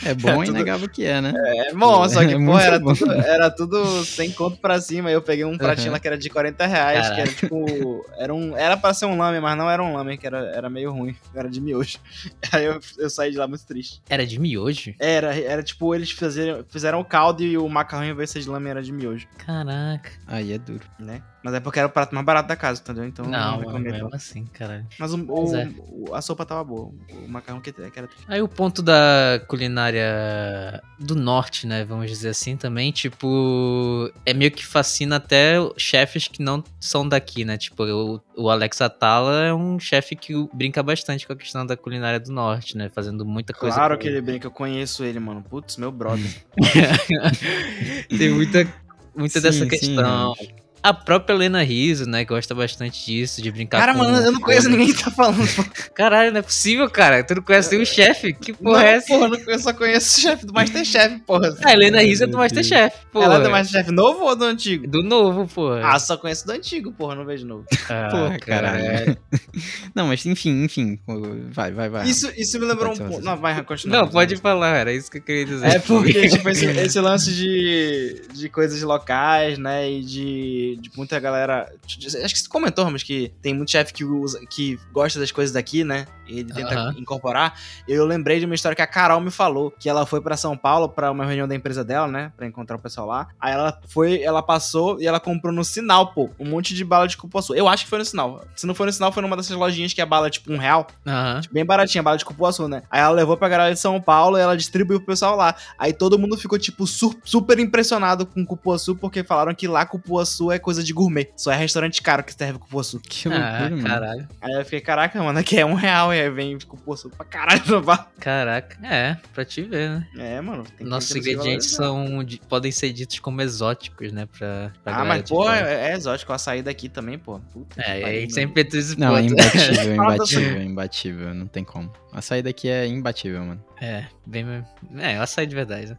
[0.05, 1.33] É bom é e tudo- inegável que é, né?
[1.69, 2.95] É bom, só que, É pô, era bom.
[2.95, 5.11] tudo, era tudo sem conto pra cima.
[5.11, 5.93] Eu peguei um pratinho Aham.
[5.95, 7.35] lá que era de 40 reais, que era Caraca.
[7.37, 8.07] tipo.
[8.19, 10.69] Era, um, era pra ser um lame, mas não era um lame, que era, era
[10.71, 11.15] meio ruim.
[11.35, 11.99] Era de miojo.
[12.53, 14.03] Aí eu, eu saí de lá muito triste.
[14.09, 14.95] Era de miojo?
[14.99, 18.41] Era, era tipo, eles fizeram, fizeram o caldo e o macarrão em vez de ser
[18.41, 20.11] de lame era de miojo, Caraca.
[20.27, 20.85] Aí é duro.
[20.99, 21.23] né?
[21.43, 23.05] Mas é porque era o prato mais barato da casa, entendeu?
[23.05, 24.85] Então não, não mesmo assim, caralho.
[24.99, 25.71] Mas o, Mas o- é.
[26.17, 26.91] a sopa tava boa.
[27.13, 28.09] O macarrão que, que era.
[28.27, 28.97] Aí o ponto da
[29.47, 36.29] culinária do norte, né, vamos dizer assim, também, tipo, é meio que fascina até chefes
[36.29, 37.57] que não são daqui, né?
[37.57, 41.77] Tipo, o, o Alex Atala é um chefe que brinca bastante com a questão da
[41.77, 42.89] culinária do norte, né?
[42.89, 43.77] Fazendo muita coisa.
[43.77, 45.43] Claro que ele brinca, eu conheço ele, mano.
[45.43, 46.31] Putz, meu brother.
[48.09, 48.67] Tem muita,
[49.15, 50.35] muita Sim, dessa sim, questão.
[50.83, 53.99] A própria Helena Riso, né, gosta bastante disso, de brincar Cara, com...
[53.99, 55.47] mano, eu não conheço ninguém que tá falando.
[55.95, 57.25] Caralho, não é possível, cara.
[57.25, 58.33] Tu não conhece nenhum chefe?
[58.33, 59.07] Que porra não, é essa?
[59.07, 61.57] porra, eu só conheço o chefe do Masterchef, porra.
[61.65, 63.25] A Helena Riso é do Masterchef, porra.
[63.27, 64.87] Ela é do Masterchef novo ou do antigo?
[64.87, 65.81] Do novo, porra.
[65.85, 67.65] Ah, só conheço do antigo, porra, não vejo novo.
[67.89, 68.73] Ah, Porra, cara.
[68.73, 69.17] caralho.
[69.95, 70.99] Não, mas enfim, enfim.
[71.51, 72.09] Vai, vai, vai.
[72.09, 73.21] Isso, isso me lembrou um pouco.
[73.21, 73.99] Não, vai, continua.
[73.99, 75.67] Não, pode falar, era isso que eu queria dizer.
[75.67, 79.91] É porque, tipo, esse, esse lance de, de coisas locais, né?
[79.91, 81.71] E de, de muita galera.
[81.85, 81.99] Acho
[82.35, 85.85] que você comentou, Ramos, que tem muito chefe que, usa, que gosta das coisas daqui,
[85.85, 86.07] né?
[86.27, 87.55] E ele tenta incorporar.
[87.87, 90.57] Eu lembrei de uma história que a Carol me falou, que ela foi pra São
[90.57, 92.33] Paulo pra uma reunião da empresa dela, né?
[92.37, 93.29] Pra encontrar o pessoal lá.
[93.41, 97.07] Aí ela foi, ela passou e ela comprou no sinal, pô, um monte de bala
[97.07, 97.55] de cupuaçu.
[97.55, 98.45] Eu acho que foi no sinal.
[98.57, 100.57] Se não foi no sinal, foi numa dessas lojinhas que a bala é tipo um
[100.57, 100.87] real.
[101.07, 101.41] Aham.
[101.53, 102.83] Bem baratinha, bala de cupuaçu, né?
[102.91, 105.55] Aí ela levou pra galera de São Paulo e ela distribuiu pro pessoal lá.
[105.79, 110.51] Aí todo mundo ficou, tipo, su- super impressionado com cupuaçu, porque falaram que lá cupuaçu
[110.51, 111.29] é coisa de gourmet.
[111.37, 113.01] Só é restaurante caro que serve cupuaçu.
[113.01, 113.83] Que loucura, Ah, mano.
[113.83, 114.29] caralho.
[114.41, 117.63] Aí eu fiquei, caraca, mano, aqui é um real e aí vem cupuaçu pra caralho
[117.67, 118.11] no bar.
[118.21, 118.77] Caraca.
[118.87, 120.07] É, pra te ver, né?
[120.19, 120.65] É, mano.
[120.77, 124.27] tem Nossos ingredientes são, de- podem ser ditos como exóticos, né?
[124.39, 126.33] Pra, pra Ah, mas, pô, é, é exótico.
[126.33, 127.39] A saída aqui também, pô.
[127.53, 128.31] Puta que É, aí mano.
[128.33, 131.35] sempre esse Não, é imbatível, Fala imbatível, imbatível.
[131.35, 131.93] Não tem como.
[132.13, 133.63] A saída aqui é imbatível, mano.
[133.81, 134.47] É, bem.
[134.97, 135.97] É, açaí de verdade, né?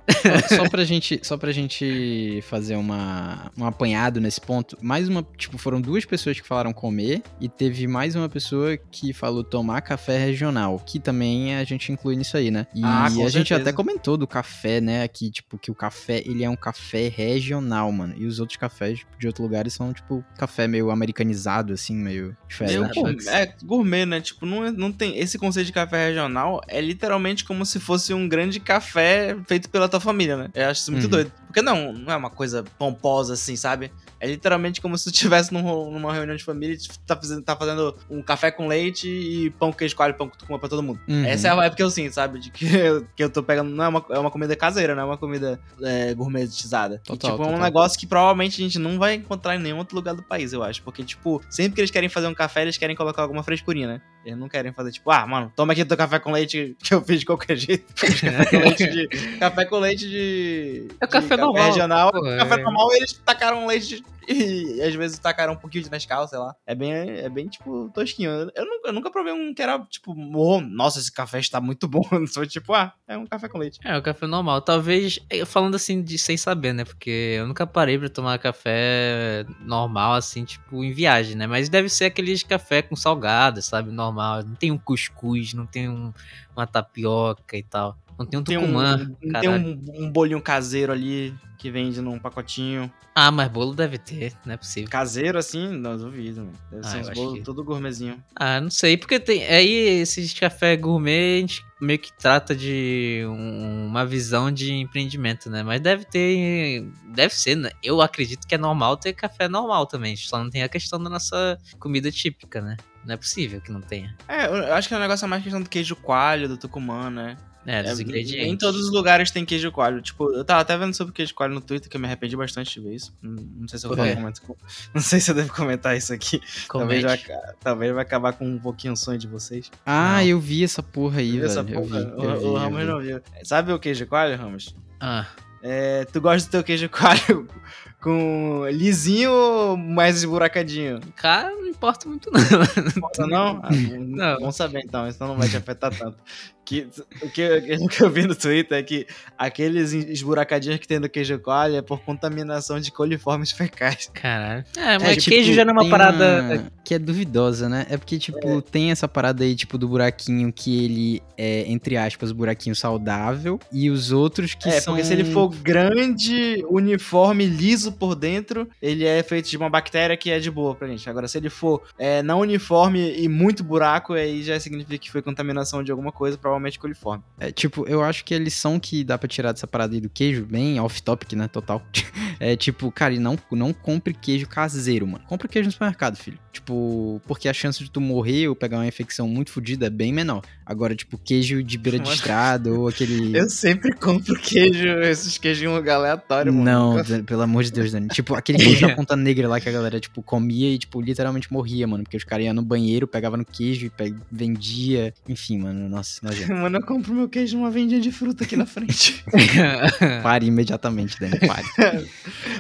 [0.50, 5.22] Só, só pra gente, só pra gente fazer uma, um apanhado nesse ponto, mais uma,
[5.38, 9.82] tipo, foram duas pessoas que falaram comer e teve mais uma pessoa que falou tomar
[9.82, 12.66] café regional, que também a gente inclui nisso aí, né?
[12.74, 13.62] E Ah, a com gente certeza.
[13.62, 17.92] até comentou do café, né, aqui, tipo, que o café, ele é um café regional,
[17.92, 18.16] mano.
[18.18, 22.36] E os outros cafés tipo, de outros lugares são, tipo, café meio americanizado, assim, meio
[22.48, 22.78] diferente.
[22.96, 23.28] pô, Starbucks.
[23.28, 24.20] é gourmet, né?
[24.20, 25.18] Tipo, não, é- não tem.
[25.20, 29.88] Esse conceito de café regional é literalmente como se fosse um grande café feito pela
[29.88, 30.50] tua família, né?
[30.56, 31.10] Eu acho isso muito Uhum.
[31.10, 31.32] doido.
[31.46, 33.92] Porque não, não é uma coisa pomposa assim, sabe?
[34.20, 37.56] É literalmente como se tu estivesse num numa reunião de família e tá fazendo, tá
[37.56, 40.82] fazendo um café com leite e pão queijo coalho, pão que tu compra pra todo
[40.84, 41.00] mundo.
[41.08, 41.24] Uhum.
[41.26, 42.40] Essa é a vibe que eu sinto, sabe?
[42.40, 43.70] De que eu, que eu tô pegando.
[43.70, 47.02] Não é uma, é uma comida caseira, não é uma comida é, gourmetizada.
[47.04, 47.64] Total, e, tipo, é um total.
[47.66, 50.64] negócio que provavelmente a gente não vai encontrar em nenhum outro lugar do país, eu
[50.64, 50.82] acho.
[50.84, 54.02] Porque, tipo, sempre que eles querem fazer um café, eles querem colocar alguma frescurinha, né?
[54.28, 57.02] Eles não querem fazer, tipo, ah, mano, toma aqui teu café com leite que eu
[57.02, 57.86] fiz de qualquer jeito.
[57.96, 59.08] café com leite de.
[59.40, 60.88] Café com leite de.
[61.00, 62.12] É o de café normal, regional.
[62.12, 62.38] pô, é.
[62.38, 64.04] Café normal e eles tacaram leite
[64.78, 66.54] e às vezes tacaram um pouquinho de Nescau, sei lá.
[66.66, 68.30] É bem, é bem tipo, tosquinho.
[68.54, 71.88] Eu nunca, eu nunca provei um que era, tipo, oh, nossa, esse café está muito
[71.88, 72.02] bom.
[72.28, 73.80] Só tipo, ah, é um café com leite.
[73.84, 74.62] É, o café normal.
[74.62, 76.84] Talvez, eu falando assim, de sem saber, né?
[76.84, 81.48] Porque eu nunca parei pra tomar café normal, assim, tipo, em viagem, né?
[81.48, 83.92] Mas deve ser aqueles café com salgado, sabe?
[83.92, 84.44] Normal.
[84.44, 86.14] Não tem um cuscuz, não tem um-
[86.56, 87.96] uma tapioca e tal.
[88.18, 89.12] Não tem um Tem um, tucumã.
[89.42, 92.92] tem um, um bolinho caseiro ali que vende num pacotinho.
[93.16, 94.90] Ah, mas bolo deve ter, não é possível.
[94.90, 95.68] Caseiro assim?
[95.70, 96.54] Não, duvido, mano.
[96.70, 98.24] Deve Ah, ser uns bolos que- tudo gourmetzinho.
[98.36, 99.44] Ah, não sei, porque tem.
[99.46, 105.50] Aí esses café gourmet, a gente meio que trata de um- uma visão de empreendimento,
[105.50, 105.64] né?
[105.64, 106.88] Mas deve ter.
[107.14, 107.72] Deve ser, né?
[107.84, 110.16] Eu acredito que é normal ter café normal também.
[110.16, 112.78] Só não tem a questão da nossa comida típica, né?
[113.06, 114.16] Não é possível que não tenha.
[114.28, 117.36] É, eu acho que o negócio é mais questão do queijo coalho, do tucumã, né?
[117.70, 118.48] É, dos É, ingredientes.
[118.48, 120.02] Em todos os lugares tem queijo coalho.
[120.02, 122.74] Tipo, eu tava até vendo sobre queijo coalho no Twitter, que eu me arrependi bastante
[122.74, 123.14] de ver isso.
[123.22, 124.44] Não, não sei se eu vou comentar.
[124.96, 126.42] Não sei se eu devo comentar isso aqui.
[126.72, 127.22] Talvez vai,
[127.60, 129.70] talvez vai acabar com um pouquinho o sonho de vocês.
[129.86, 130.24] Ah, Não.
[130.24, 131.52] eu vi essa porra aí, Viu velho.
[131.52, 131.98] essa eu vi, porra?
[132.00, 132.86] eu o, vi, o eu Ramos vi.
[132.86, 133.22] não viu.
[133.44, 134.74] Sabe o queijo coalho, Ramos?
[135.00, 135.26] Ah,
[135.62, 137.48] É, tu gosta do teu queijo coalho
[138.02, 141.00] com lisinho ou mais esburacadinho?
[141.16, 143.28] cara, não importa muito, não.
[143.28, 143.60] Não?
[143.64, 144.40] Ah, Não.
[144.40, 146.18] Bom saber então, isso não vai te afetar tanto.
[146.68, 146.86] Que,
[147.22, 147.48] o, que,
[147.80, 149.08] o que eu vi no Twitter é que
[149.38, 154.12] aqueles esburacadinhos que tem no queijo coalho é por contaminação de coliformes fecais.
[154.14, 154.66] Caralho.
[154.76, 156.42] É, mas É, tipo, queijo já não é uma parada.
[156.60, 157.86] uma Que é duvidosa, né?
[157.90, 162.34] É porque, tipo, tem essa parada aí, tipo, do buraquinho que ele é, entre aspas,
[162.34, 163.58] buraquinho saudável.
[163.72, 164.94] E os outros que é, são.
[164.94, 170.18] porque se ele for grande, uniforme, liso por dentro, ele é feito de uma bactéria
[170.18, 171.10] que é de boa pra gente.
[171.10, 175.22] Agora, se ele for é, não uniforme e muito buraco, aí já significa que foi
[175.22, 177.24] contaminação de alguma coisa, provavelmente coliforme.
[177.40, 180.10] É, tipo, eu acho que a lição que dá pra tirar dessa parada aí do
[180.10, 181.48] queijo, bem off-topic, né?
[181.48, 181.82] Total.
[182.40, 185.24] É tipo, cara, não, não compre queijo caseiro, mano.
[185.28, 186.38] Compre queijo no supermercado, filho.
[186.52, 190.12] Tipo, porque a chance de tu morrer ou pegar uma infecção muito fodida é bem
[190.12, 190.42] menor.
[190.66, 193.32] Agora, tipo, queijo de beira de estrada ou aquele.
[193.38, 196.66] Eu sempre compro queijo, esses queijos em um lugar aleatório, mano.
[196.66, 198.08] Não, pelo amor de Deus, Dani.
[198.10, 201.52] Tipo, aquele queijo da ponta negra lá que a galera, tipo, comia e, tipo, literalmente
[201.52, 202.04] morria, mano.
[202.04, 205.14] Porque os caras iam no banheiro, pegavam no queijo e pe- vendia.
[205.28, 206.52] Enfim, mano, nossa, nojento.
[206.54, 209.24] Mano, eu compro meu queijo numa vendinha de fruta aqui na frente.
[210.24, 211.66] Pare imediatamente, Dani, pare.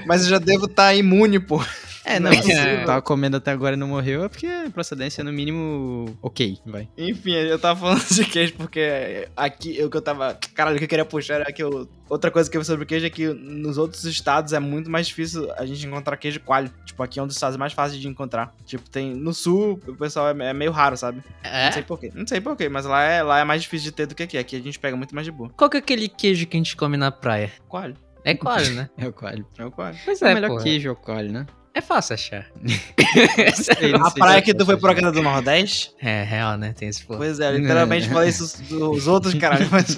[0.05, 1.63] Mas eu já devo estar imune, pô.
[2.07, 2.79] É, não, é se possível.
[2.81, 6.57] tu tava comendo até agora e não morreu, é porque a procedência, no mínimo, ok,
[6.65, 6.87] vai.
[6.97, 10.37] Enfim, eu tava falando de queijo porque aqui o que eu tava.
[10.53, 11.87] Caralho, o que eu queria puxar era que eu.
[12.09, 15.07] Outra coisa que eu vi sobre queijo é que nos outros estados é muito mais
[15.07, 16.71] difícil a gente encontrar queijo coalho.
[16.85, 18.55] Tipo, aqui é um dos estados mais fáceis de encontrar.
[18.65, 19.13] Tipo, tem.
[19.13, 21.21] No sul, o pessoal é, é meio raro, sabe?
[21.43, 21.85] Não sei É?
[21.85, 22.11] porquê.
[22.15, 24.37] Não sei porquê, mas lá é, lá é mais difícil de ter do que aqui.
[24.37, 25.49] Aqui a gente pega muito mais de boa.
[25.57, 27.51] Qual que é aquele queijo que a gente come na praia?
[27.67, 27.95] Coalho.
[28.23, 28.89] É coalho, né?
[28.97, 29.45] É o coalho.
[29.57, 29.97] É o coalho.
[30.05, 30.63] Pois É, é, o melhor porra.
[30.63, 31.45] queijo é o coalho, né?
[31.77, 32.47] É fácil achar.
[34.03, 34.89] A praia que é tu foi achar.
[34.89, 35.91] aquela do Nordeste?
[36.01, 36.73] É, real, né?
[36.75, 37.19] Tem esse porra.
[37.19, 39.67] Pois é, literalmente falei isso dos outros, caralho.
[39.69, 39.95] Mas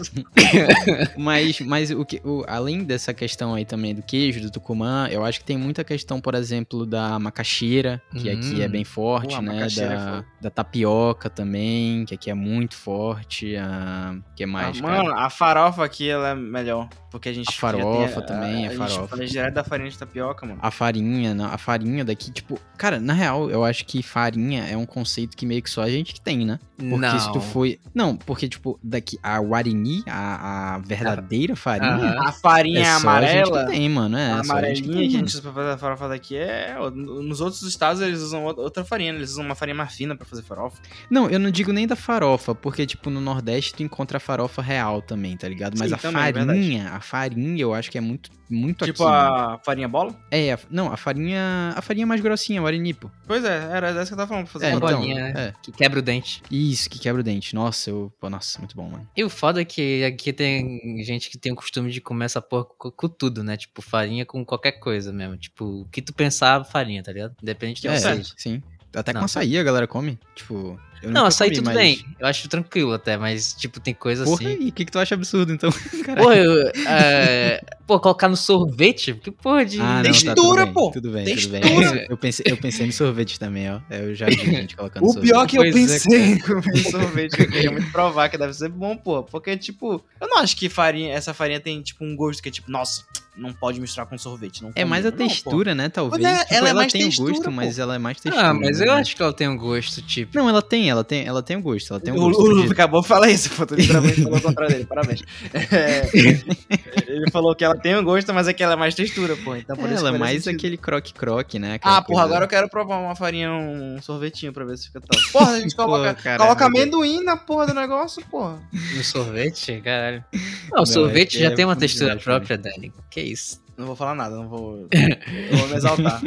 [1.17, 5.23] Mas, mas o que, o- além dessa questão aí também do queijo, do tucumã, eu
[5.23, 8.71] acho que tem muita questão, por exemplo, da macaxeira, que aqui é Hum.
[8.71, 9.57] bem forte, Pô, a né?
[9.57, 10.25] é Da, foda.
[10.41, 13.55] da tapioca também, que aqui é muito forte.
[13.55, 15.03] A, que mais, Ah, cara?
[15.03, 16.89] mano, a farofa aqui ela é melhor.
[17.11, 17.49] Porque a gente.
[17.49, 18.93] A farofa tem também, a a farofa.
[18.99, 20.59] gente fala direto da farinha de tapioca, mano.
[20.61, 21.68] A farinha, não, a farinha
[22.05, 25.69] daqui, tipo, cara, na real, eu acho que farinha é um conceito que meio que
[25.69, 26.59] só a gente que tem, né?
[26.77, 27.19] Porque não.
[27.19, 27.77] se tu foi.
[27.93, 31.91] Não, porque, tipo, daqui, a Guarini, a, a verdadeira farinha.
[31.91, 32.27] Aham.
[32.27, 33.65] A farinha É só a gente amarela.
[33.65, 34.17] que tem, mano.
[34.17, 36.75] É, a amarelinha que, a gente usa pra fazer farofa daqui é.
[36.93, 39.19] Nos outros estados eles usam outra- farinha, né?
[39.19, 40.81] eles usam uma farinha mais fina pra fazer farofa.
[41.09, 44.61] Não, eu não digo nem da farofa, porque, tipo, no Nordeste tu encontra a farofa
[44.61, 45.77] real também, tá ligado?
[45.77, 49.03] Mas Sim, a também, é farinha, a farinha eu acho que é muito, muito tipo
[49.03, 49.13] aqui.
[49.13, 50.15] a farinha bola?
[50.31, 51.39] É, a- não, a farinha.
[51.75, 53.09] A farinha mais grossinha, o Guarini, pô.
[53.27, 55.33] Pois é, era dessa que eu tava falando pra fazer É, então, bolinha, né?
[55.35, 55.53] é.
[55.61, 56.41] Que quebra o dente.
[56.49, 57.53] Isso, que quebra o dente.
[57.55, 58.11] Nossa, eu.
[58.19, 59.07] Pô, nossa, muito bom, mano.
[59.15, 62.41] E o foda é que aqui tem gente que tem o costume de comer essa
[62.41, 63.57] porra com, com tudo, né?
[63.57, 65.37] Tipo, farinha com qualquer coisa mesmo.
[65.37, 67.35] Tipo, o que tu pensar, farinha, tá ligado?
[67.41, 68.33] Depende do que é, seja.
[68.37, 68.61] sim.
[68.95, 69.25] Até com Não.
[69.25, 70.17] açaí a galera come.
[70.35, 70.79] Tipo.
[71.01, 72.05] Eu Não, açaí comi, tudo mas- bem.
[72.19, 74.57] Eu acho tranquilo até, mas, tipo, tem coisa Porra, assim.
[74.63, 75.69] e o que, que tu acha absurdo, então?
[76.03, 76.25] Caralho.
[76.27, 79.13] Pô, eu, é, pô, colocar no sorvete?
[79.13, 79.79] Que porra de.
[79.79, 80.91] Ah, não, Textura, tá, tudo bem, pô.
[80.91, 81.61] Tudo bem, tudo bem.
[81.61, 82.05] Textura.
[82.09, 83.79] Eu pensei, eu pensei no sorvete também, ó.
[83.89, 85.29] Eu já vi gente colocando O sorvete.
[85.31, 88.37] pior que eu Pois é, pensei em comer sorvete, que eu queria muito provar que
[88.37, 89.23] deve ser bom, pô.
[89.23, 92.51] Porque, tipo, eu não acho que farinha, essa farinha tem, tipo, um gosto que é
[92.51, 93.03] tipo, nossa,
[93.39, 94.61] não pode misturar com sorvete.
[94.61, 95.27] Não É mais a combina.
[95.29, 95.41] Não, pô.
[95.41, 95.89] textura, né?
[95.89, 96.21] Talvez.
[96.21, 97.51] Pois é, Tipo, ela é ela mais tem o textura, gosto, pô.
[97.51, 98.47] mas ela é mais textura.
[98.49, 98.93] Ah, mas eu né?
[99.01, 100.37] acho que ela tem um gosto, tipo.
[100.37, 102.41] Não, ela tem, ela tem, ela tem o gosto, ela tem um O, gosto.
[102.43, 103.65] o de- acabou de falar isso, pô.
[103.65, 105.21] Tu literalmente falou o contrário dele, parabéns.
[105.53, 106.09] É,
[107.07, 109.55] ele falou que ela tem um gosto, mas é que ela é mais textura, pô.
[109.55, 110.57] Então por É, isso ela é mais sentido.
[110.59, 111.73] aquele croque-croque, né?
[111.75, 115.01] Aquela Ah, porra, agora eu quero provar uma farinha, um sorvetinho pra ver se fica
[115.01, 115.19] top.
[115.31, 118.59] Porra, a gente Pô, coloca, caralho, coloca amendoim na porra do negócio, porra.
[118.95, 120.23] No sorvete, caralho.
[120.71, 122.91] Não, o sorvete é que já é tem uma textura própria, Dani.
[123.09, 123.61] Que isso?
[123.77, 124.87] Não vou falar nada, não vou.
[125.51, 126.21] Eu vou me exaltar.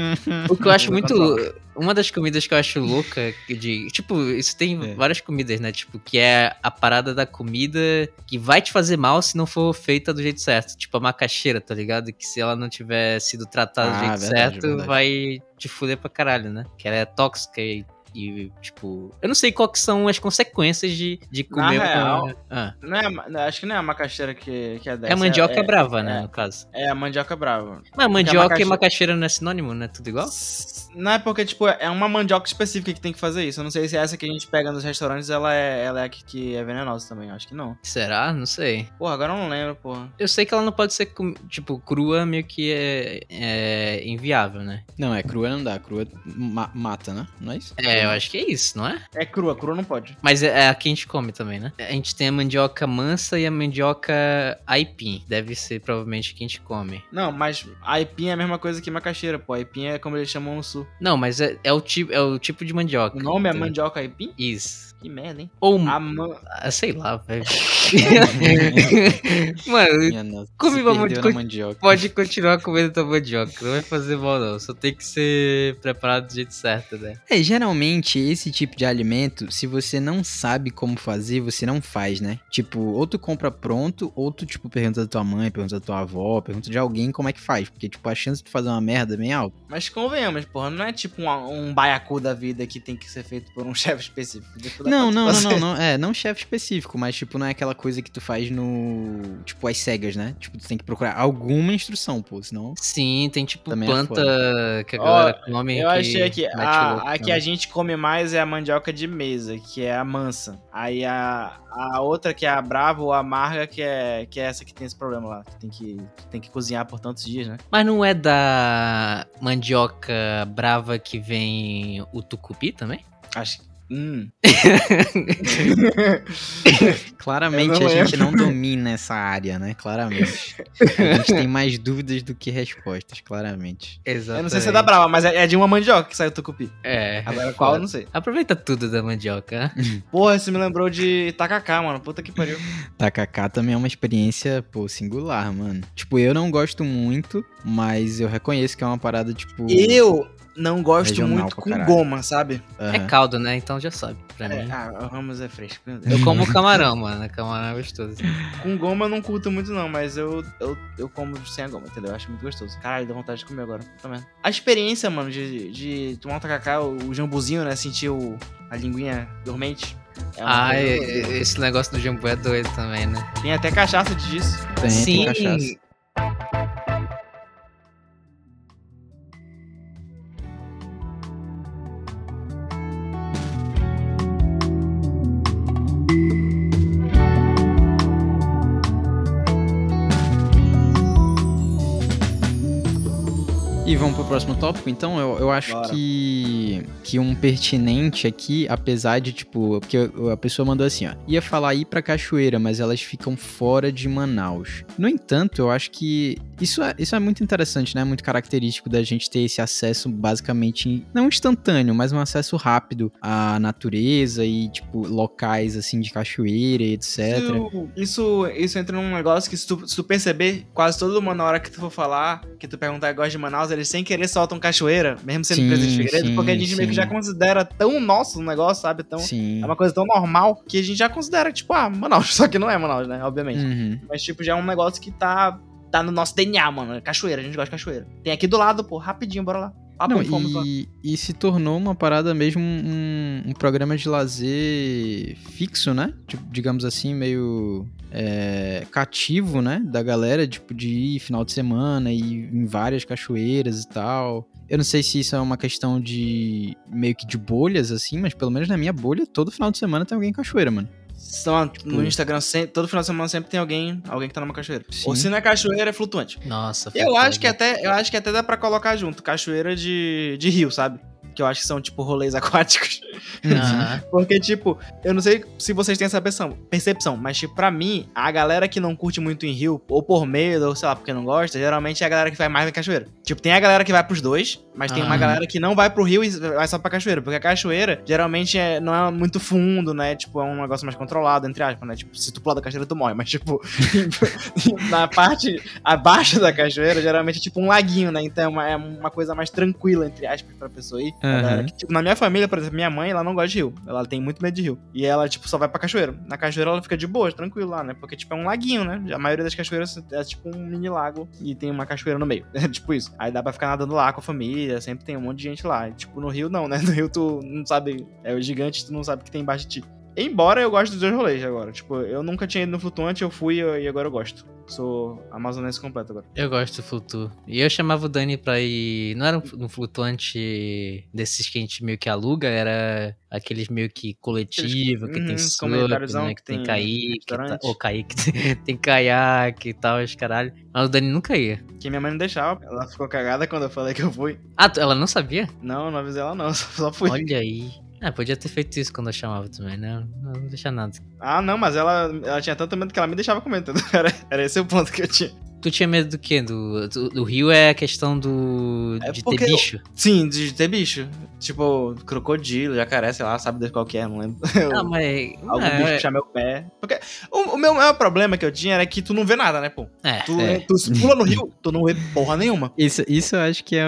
[0.49, 1.13] O que eu acho muito.
[1.15, 1.53] controlar.
[1.77, 3.89] Uma das comidas que eu acho louca de.
[3.89, 4.95] Tipo, isso tem É.
[4.95, 5.71] várias comidas, né?
[5.73, 7.79] Tipo, que é a parada da comida
[8.27, 10.77] que vai te fazer mal se não for feita do jeito certo.
[10.79, 12.11] Tipo, a macaxeira, tá ligado?
[12.13, 14.87] Que se ela não tiver sido tratada do Ah, jeito verdade, certo, verdade.
[14.89, 16.65] vai te fuder pra caralho, né?
[16.79, 21.19] Que ela é tóxica e E, tipo, eu não sei quais são as consequências de,
[21.31, 22.37] de comer Na real, uma...
[22.51, 25.13] Ah, Não é, acho que não é a macaxeira que, que é dessa.
[25.13, 26.23] é mandioca é, brava, né, é.
[26.23, 26.67] no caso.
[26.73, 27.83] é a mandioca brava.
[27.97, 30.29] Mas mandioca macaxe- e macaxeira não é sinônimo, não é tudo igual?
[30.95, 33.61] Não é porque, tipo, é uma mandioca específica que tem que fazer isso.
[33.61, 36.05] Eu não sei se essa que a gente pega nos restaurantes, ela é, ela é
[36.05, 37.31] a que, que é venenosa também.
[37.31, 37.77] Acho que não.
[37.83, 38.33] Será?
[38.33, 38.89] Não sei.
[38.99, 40.13] Porra, agora eu não lembro, porra.
[40.19, 41.11] Eu sei que ela não pode ser,
[41.49, 44.83] tipo, crua, meio que é, é inviável, né?
[44.99, 45.79] Não, é crua não dá.
[45.79, 47.27] Crua ma- mata, né?
[47.41, 47.73] Não é isso?
[47.79, 49.03] É, eu acho que é isso, não é?
[49.15, 50.17] É crua, crua não pode.
[50.23, 51.73] Mas é, é a que a gente come também, né?
[51.79, 54.13] A gente tem a mandioca mansa e a mandioca
[54.67, 55.23] aipim.
[55.29, 57.03] Deve ser provavelmente a que a gente come.
[57.13, 59.53] Não, mas aipim é a mesma coisa que macaxeira, pô.
[59.53, 60.87] Aipim é como eles chamam no sul.
[61.01, 63.17] Não, mas é, é o, tipo, é o tipo de mandioca.
[63.19, 63.67] O nome é entendeu?
[63.67, 64.33] mandioca aipim?
[64.39, 64.92] Isso.
[65.03, 65.51] Que merda, hein?
[65.61, 66.37] Ou, A man...
[66.47, 67.45] ah, sei lá, velho.
[69.67, 70.49] Mano.
[70.57, 71.31] Come uma mandioca.
[71.33, 71.75] mandioca.
[71.81, 73.53] pode continuar comendo tua mandioca.
[73.61, 74.61] Não vai fazer mal, não.
[74.61, 77.19] Só tem que ser preparado do jeito certo, né?
[77.29, 82.21] É, geralmente esse tipo de alimento, se você não sabe como fazer, você não faz,
[82.21, 82.39] né?
[82.49, 85.99] Tipo, ou tu compra pronto, ou tu, tipo, pergunta da tua mãe, pergunta da tua
[86.01, 87.69] avó, pergunta de alguém como é que faz.
[87.69, 89.57] Porque, tipo, a chance de tu fazer uma merda é bem alta.
[89.69, 93.25] Mas convenhamos, porra, não é tipo um, um baiacu da vida que tem que ser
[93.25, 94.53] feito por um chefe específico.
[94.85, 95.77] Dá Não, não, não, não, não.
[95.77, 99.41] É, não chefe específico, mas, tipo, não é aquela coisa que tu faz no.
[99.45, 100.37] Tipo, as cegas, né?
[100.39, 102.75] Tipo, tu tem que procurar alguma instrução, pô, senão.
[102.77, 105.79] Sim, tem tipo Também é planta que a galera come.
[105.79, 108.93] Eu que achei o a, louco, a que a gente come mais é a mandioca
[108.93, 110.61] de mesa, que é a mansa.
[110.71, 114.45] Aí a, a outra que é a brava ou a amarga, que é, que é
[114.45, 115.45] essa que tem esse problema lá.
[115.45, 115.97] Que tem que,
[116.31, 117.57] tem que cozinhar por tantos dias, né?
[117.71, 120.13] Mas não é da mandioca
[120.49, 123.01] brava que vem o tucupi também?
[123.35, 123.72] Acho que.
[123.91, 124.29] Hum.
[127.19, 129.75] Claramente a não gente não domina essa área, né?
[129.75, 130.57] Claramente.
[130.81, 134.01] A gente tem mais dúvidas do que respostas, claramente.
[134.05, 134.39] Exatamente.
[134.39, 136.31] Eu não sei se é da brava, mas é, é de uma mandioca que saiu
[136.31, 136.71] o tucupi.
[136.83, 137.23] É.
[137.27, 138.07] Agora qual eu não sei.
[138.13, 139.73] Aproveita tudo da mandioca.
[139.77, 139.77] né?
[140.11, 142.01] Porra, isso me lembrou de tacacá, mano.
[142.01, 142.59] Puta que pariu.
[142.99, 145.81] Tacacá também é uma experiência, pô, singular, mano.
[145.95, 149.67] Tipo, eu não gosto muito, mas eu reconheço que é uma parada, tipo.
[149.71, 151.87] Eu não gosto Regional muito com caralho.
[151.87, 152.63] goma, sabe?
[152.79, 153.07] É aham.
[153.07, 153.57] caldo, né?
[153.57, 154.17] Então já sabe.
[154.37, 154.71] Pra É, mim.
[154.71, 155.83] ah, o Ramos é fresco.
[156.05, 157.29] Eu como camarão, mano.
[157.31, 158.17] Camarão é gostoso.
[158.63, 161.87] Com goma eu não curto muito, não, mas eu, eu, eu como sem a goma,
[161.87, 162.11] entendeu?
[162.11, 162.79] Eu acho muito gostoso.
[162.81, 163.83] Caralho, dá vontade de comer agora.
[164.01, 164.21] Também.
[164.43, 167.75] A experiência, mano, de, de tomar um tacacá, o, o jambuzinho, né?
[167.77, 168.37] Sentir o,
[168.71, 169.97] a linguinha dormente.
[170.37, 171.37] É uma Ah, coisa e- incrível.
[171.37, 173.27] esse negócio do jambu é doido também, né?
[173.41, 174.59] Tem até cachaça disso.
[174.81, 175.75] Tem, tem cachaça.
[194.33, 195.19] Próximo tópico, então?
[195.19, 195.91] Eu, eu acho Bora.
[195.91, 201.43] que, que um pertinente aqui, apesar de, tipo, porque a pessoa mandou assim, ó, ia
[201.43, 204.85] falar ir pra cachoeira, mas elas ficam fora de Manaus.
[204.97, 208.05] No entanto, eu acho que isso é, isso é muito interessante, né?
[208.05, 213.59] Muito característico da gente ter esse acesso basicamente, não instantâneo, mas um acesso rápido à
[213.61, 217.19] natureza e, tipo, locais, assim, de cachoeira e etc.
[217.19, 221.37] Isso, isso, isso entra num negócio que se tu, se tu perceber, quase todo mundo
[221.37, 224.22] na hora que tu for falar, que tu perguntar gosta de Manaus, eles sem querer
[224.29, 227.01] soltam cachoeira, mesmo sendo Sim, preso de Figueiredo, sim, porque a gente meio que sim.
[227.01, 229.03] já considera tão nosso o negócio, sabe?
[229.03, 229.63] Tão, Sim.
[229.63, 232.35] é uma coisa tão normal que a gente já considera, tipo, ah, Manaus.
[232.35, 233.23] Só que não é Manaus, né?
[233.25, 233.61] Obviamente.
[233.61, 234.01] Uhum.
[234.09, 235.59] Mas, tipo, já é um negócio que tá,
[235.91, 237.01] tá no nosso DNA, mano.
[237.03, 238.07] Cachoeira, a gente gosta de cachoeira.
[238.23, 239.73] Tem aqui do lado, pô, rapidinho, bora lá.
[239.97, 240.63] Papo Não, e lá.
[240.65, 246.13] e, e se tornou uma parada mesmo, um, um programa de lazer fixo, né?
[246.27, 249.81] Tipo, digamos assim, meio é, cativo, né?
[249.85, 254.49] Da galera, tipo, de ir final de semana e ir em várias cachoeiras e tal.
[254.69, 258.33] Eu não sei se isso é uma questão de meio que de bolhas, assim, mas
[258.33, 260.89] pelo menos na minha bolha, todo final de semana tem alguém em cachoeira, mano.
[261.23, 264.53] São, no Instagram, sempre, todo final de semana sempre tem alguém, alguém que tá numa
[264.53, 264.85] cachoeira.
[264.91, 265.05] Sim.
[265.07, 266.39] Ou se não é cachoeira, é flutuante.
[266.45, 270.37] Nossa, Eu acho que até, eu acho que até dá pra colocar junto, cachoeira de,
[270.39, 271.01] de rio, sabe?
[271.33, 273.01] Que eu acho que são, tipo, rolês aquáticos.
[273.45, 274.03] Aham.
[274.11, 278.31] Porque, tipo, eu não sei se vocês têm essa percepção, mas, tipo, pra mim, a
[278.31, 281.25] galera que não curte muito em rio, ou por medo, ou sei lá, porque não
[281.25, 283.07] gosta, geralmente é a galera que vai mais na cachoeira.
[283.25, 285.91] Tipo, tem a galera que vai pros dois, mas tem uma galera que não vai
[285.91, 287.23] pro rio e vai só pra cachoeira.
[287.23, 290.17] Porque a cachoeira, geralmente, é, não é muito fundo, né?
[290.17, 291.95] Tipo, é um negócio mais controlado, entre aspas, né?
[291.97, 293.15] Tipo, se tu pular da cachoeira, tu morre.
[293.15, 293.61] Mas, tipo,
[294.91, 298.23] na parte abaixo da cachoeira, geralmente é tipo um laguinho, né?
[298.23, 301.15] Então é uma, é uma coisa mais tranquila, entre aspas, pra pessoa ir.
[301.23, 301.65] Aham.
[301.65, 303.75] Que, tipo, na minha família, por exemplo, minha mãe, ela não gosta de rio.
[303.87, 304.79] Ela tem muito medo de rio.
[304.95, 306.15] E ela, tipo, só vai pra cachoeira.
[306.27, 307.95] Na cachoeira ela fica de boa, tranquilo lá, né?
[307.95, 309.03] Porque, tipo, é um laguinho, né?
[309.13, 312.47] A maioria das cachoeiras é tipo um mini lago e tem uma cachoeira no meio.
[312.55, 313.15] É tipo isso.
[313.19, 315.67] Aí dá pra ficar nadando lá com a família, sempre tem um monte de gente
[315.67, 315.89] lá.
[315.89, 316.81] E, tipo, no rio não, né?
[316.83, 318.07] No rio tu não sabe.
[318.25, 319.85] É o gigante, tu não sabe o que tem embaixo de ti.
[320.17, 321.73] Embora eu goste dos dois rolês agora.
[321.73, 324.45] Tipo, eu nunca tinha ido no flutuante, eu fui e agora eu gosto.
[324.67, 326.27] Sou amazonense completo agora.
[326.35, 327.31] Eu gosto do flutu.
[327.47, 329.15] E eu chamava o Dani pra ir.
[329.17, 334.15] Não era um, flutuante desses que a gente meio que aluga, era aqueles meio que
[334.15, 336.35] coletivo, que Uhum, tem surf, comunitáriozão né?
[336.35, 337.75] que tem tem caique, tá, ou
[338.65, 340.53] tem caiaque e tal, os caralho.
[340.73, 341.63] Mas o Dani nunca ia.
[341.81, 342.65] Que minha mãe não deixava.
[342.65, 344.39] Ela ficou cagada quando eu falei que eu fui.
[344.57, 345.49] Ah, ela não sabia?
[345.61, 347.11] Não, não avisei ela não, só fui.
[347.11, 347.82] Olha aí.
[348.03, 350.05] Ah, podia ter feito isso quando eu chamava também, né?
[350.21, 350.93] Não, não deixa nada.
[351.21, 353.83] Ah, não, mas ela, ela tinha tanto medo que ela me deixava comer, entendeu?
[353.93, 355.31] Era, era esse o ponto que eu tinha.
[355.63, 356.43] Tu tinha medo do quê?
[356.43, 358.99] Do, do, do rio é a questão do.
[359.03, 359.79] É de porque ter eu- bicho.
[359.95, 361.09] Sim, de ter bicho.
[361.39, 364.39] Tipo, crocodilo, jacaré, sei lá, sabe Deus qual que é, não lembro.
[364.75, 365.33] Ah, mas.
[365.47, 366.65] Algum é, bicho puxar meu pé.
[366.81, 366.99] Porque
[367.31, 369.69] o, o meu maior problema que eu tinha era que tu não vê nada, né,
[369.69, 369.87] pô?
[370.03, 370.59] é, Tu, É.
[370.61, 372.73] tu pula no rio, tu não vê porra nenhuma.
[372.77, 373.85] Isso, isso eu acho que é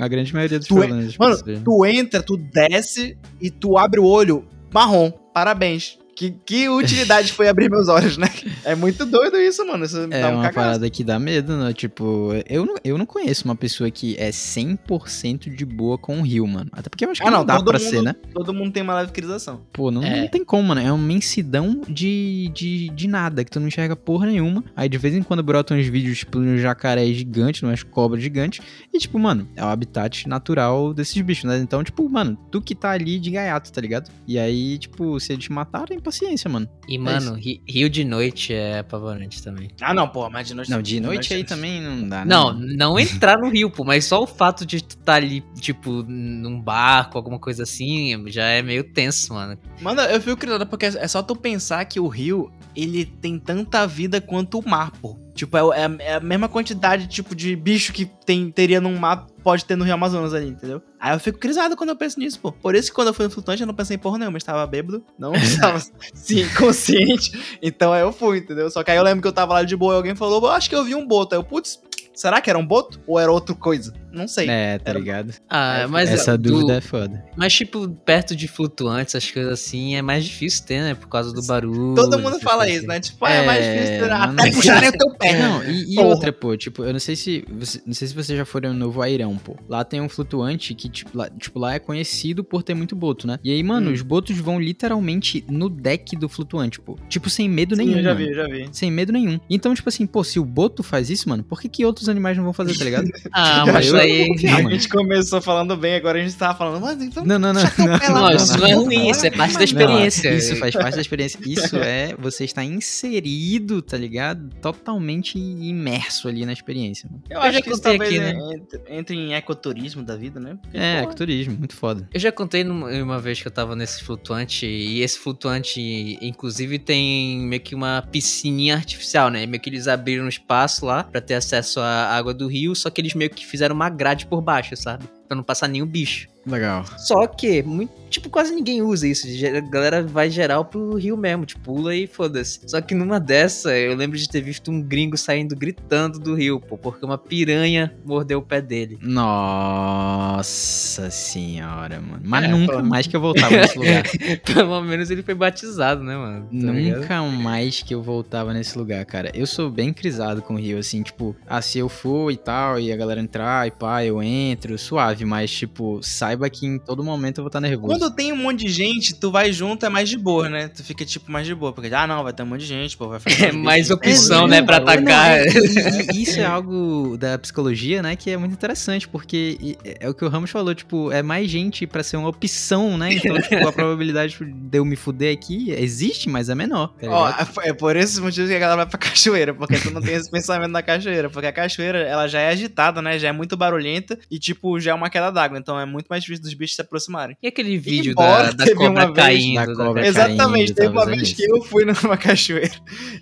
[0.00, 1.06] a grande maioria dos Tu é- problemas.
[1.06, 5.10] das Mano, tu entra, tu desce e tu abre o olho marrom.
[5.34, 5.98] Parabéns.
[6.16, 8.26] Que, que utilidade foi abrir meus olhos, né?
[8.64, 9.84] É muito doido isso, mano.
[9.84, 10.54] Isso me É dá um uma cagaço.
[10.54, 11.74] parada que dá medo, né?
[11.74, 16.22] Tipo, eu não, eu não conheço uma pessoa que é 100% de boa com o
[16.22, 16.70] rio, mano.
[16.72, 18.14] Até porque eu acho que Ah, não, não, dá todo pra mundo- ser, né?
[18.32, 19.60] Todo mundo tem uma leve crisação.
[19.72, 20.22] Pô, não, É.
[20.22, 20.80] não tem como, mano.
[20.80, 24.64] É uma imensidão de, de, de nada, que tu não enxerga porra nenhuma.
[24.74, 28.64] Aí de vez em quando brotam uns vídeos, tipo, um jacaré gigante, umas cobras gigantes.
[28.92, 31.58] E, tipo, mano, é o habitat natural desses bichos, né?
[31.58, 34.10] Então, tipo, mano, tu que tá ali de gaiato, tá ligado?
[34.26, 36.68] E aí, tipo, se eles te matarem, paciência, mano.
[36.88, 39.68] E, mano, ri- rio de noite é apavorante também.
[39.80, 40.70] Ah, não, porra, mas de noite.
[40.70, 42.34] Não, de noite aí também não dá, né?
[42.34, 46.02] Não, não entrar no rio, pô, mas só o fato de tu tá ali, tipo,
[46.04, 49.58] num barco, alguma coisa assim, já é meio tenso, mano.
[49.80, 53.86] Mano, eu fico criado porque é só tu pensar que o rio, ele tem tanta
[53.86, 55.18] vida quanto o mar, pô.
[55.36, 59.26] Tipo, é, é- é a mesma quantidade, tipo, de bicho que tem, teria num mar,
[59.44, 60.82] pode ter no Rio Amazonas ali, entendeu?
[60.98, 62.50] Aí eu fico crisado quando eu penso nisso, pô.
[62.50, 64.38] Por isso que quando eu fui no flutuante eu não pensei em porra nenhuma, eu
[64.38, 65.78] estava bêbado, não estava,
[66.14, 67.58] sim, consciente.
[67.62, 68.70] Então aí eu fui, entendeu?
[68.70, 70.50] Só que aí eu lembro que eu tava lá de boa e alguém falou, "Eu
[70.50, 71.34] acho que eu vi um boto.
[71.34, 71.78] Aí eu, putz,
[72.14, 72.98] será que era um boto?
[73.06, 73.92] Ou era outra coisa?
[74.16, 74.48] Não sei.
[74.48, 75.34] É, tá Era- ligado?
[75.48, 77.24] Ah, É, mas Essa do- dúvida é foda.
[77.36, 80.94] Mas, tipo, perto de flutuantes, essas coisas assim, é mais difícil ter, né?
[80.94, 81.94] Por causa do barulho.
[81.94, 82.98] Todo mundo fala coisas isso, assim.
[82.98, 83.00] né?
[83.00, 85.38] Tipo, ah, é mais É, difícil mas até não- puxarem o teu pé.
[85.38, 87.44] Não, e, e outra, pô, tipo, eu não sei se.
[87.48, 89.56] você- não sei se vocês já foram no Novo Airão, pô.
[89.68, 93.26] Lá tem um flutuante que, tipo lá, tipo, lá é conhecido por ter muito boto,
[93.26, 93.38] né?
[93.44, 93.92] E aí, mano, Hum.
[93.94, 96.96] os botos vão literalmente no deck do flutuante, pô.
[97.08, 97.98] Tipo, sem medo Sim, nenhum.
[97.98, 98.24] eu já mano.
[98.24, 98.68] vi, eu já vi.
[98.72, 99.38] Sem medo nenhum.
[99.50, 102.36] Então, tipo assim, pô, se o boto faz isso, mano, por que, que outros animais
[102.36, 103.06] não vão fazer, tá ligado?
[103.32, 104.28] Ah, mas eu- aí.
[104.28, 107.24] eu A gente começou falando bem, agora a gente tava falando, mas então.
[107.24, 107.62] Não, não, não.
[107.62, 110.34] não, isso não é ruim, isso é parte da Não, experiência.
[110.34, 111.38] isso faz parte da experiência.
[111.46, 114.48] Isso é você está inserido, tá ligado?
[114.60, 117.08] Totalmente imerso ali na experiência.
[117.10, 117.22] Mano.
[117.28, 120.40] Eu Eu já acho que isso contei aqui, né, entre, entre em ecoturismo da vida,
[120.40, 120.58] né?
[120.60, 122.08] Porque, É, pô, ecoturismo, muito foda.
[122.12, 126.78] Eu já contei numa uma vez que eu tava nesse flutuante, e esse flutuante, inclusive,
[126.78, 129.46] tem meio que uma piscininha artificial, né?
[129.46, 132.90] Meio que eles abriram um espaço lá pra ter acesso à água do rio, só
[132.90, 135.08] que eles meio que fizeram uma grade por baixo, sabe?
[135.26, 136.28] Pra não passar nenhum bicho.
[136.46, 136.84] Legal.
[136.98, 139.26] Só que, muito, tipo, quase ninguém usa isso.
[139.26, 142.60] A galera vai geral pro rio mesmo, tipo, pula e foda-se.
[142.66, 146.60] Só que numa dessa, eu lembro de ter visto um gringo saindo gritando do rio,
[146.60, 148.96] pô, porque uma piranha mordeu o pé dele.
[149.02, 152.22] Nossa senhora, mano.
[152.24, 152.82] Mas É, nunca pô.
[152.82, 154.02] mais que eu voltava nesse lugar.
[154.44, 156.46] Pelo menos ele foi batizado, né, mano?
[156.46, 157.00] Tá ligado?
[157.00, 159.30] nunca mais que eu voltava nesse lugar, cara.
[159.34, 162.78] Eu sou bem crisado com o Rio, assim, tipo, ah, se eu for e tal,
[162.78, 166.00] e a galera entrar e pá, eu entro, suave, mas, tipo,
[166.36, 167.98] saiba que em todo momento eu vou estar nervoso.
[167.98, 170.68] Quando tem um monte de gente, tu vai junto, é mais de boa, né?
[170.68, 171.72] Tu fica, tipo, mais de boa.
[171.72, 173.46] Porque, ah, não, vai ter um monte de gente, pô, vai fazer.
[173.46, 175.38] É mais opção, É, né, não, pra não, atacar.
[175.38, 180.24] Não, isso é algo da psicologia, né, que é muito interessante, porque é o que
[180.24, 183.14] o Ramos falou, tipo, é mais gente pra ser uma opção, né?
[183.14, 186.88] Então, tipo, a probabilidade de eu me fuder aqui existe, mas é menor.
[187.00, 190.00] tá Ó, é por esses motivos que a galera vai pra cachoeira, porque tu não
[190.00, 193.32] tem esse pensamento na cachoeira, porque a cachoeira, ela já é agitada, né, já é
[193.32, 196.54] muito barulhenta e, tipo, já é uma queda d'água, então é muito mais difícil dos
[196.54, 197.36] bichos se aproximarem.
[197.42, 199.66] E aquele vídeo Embora da, da teve cobra caindo.
[199.66, 201.36] Da cobra Exatamente, caindo, teve tava uma vez isso.
[201.36, 202.74] que eu fui numa cachoeira,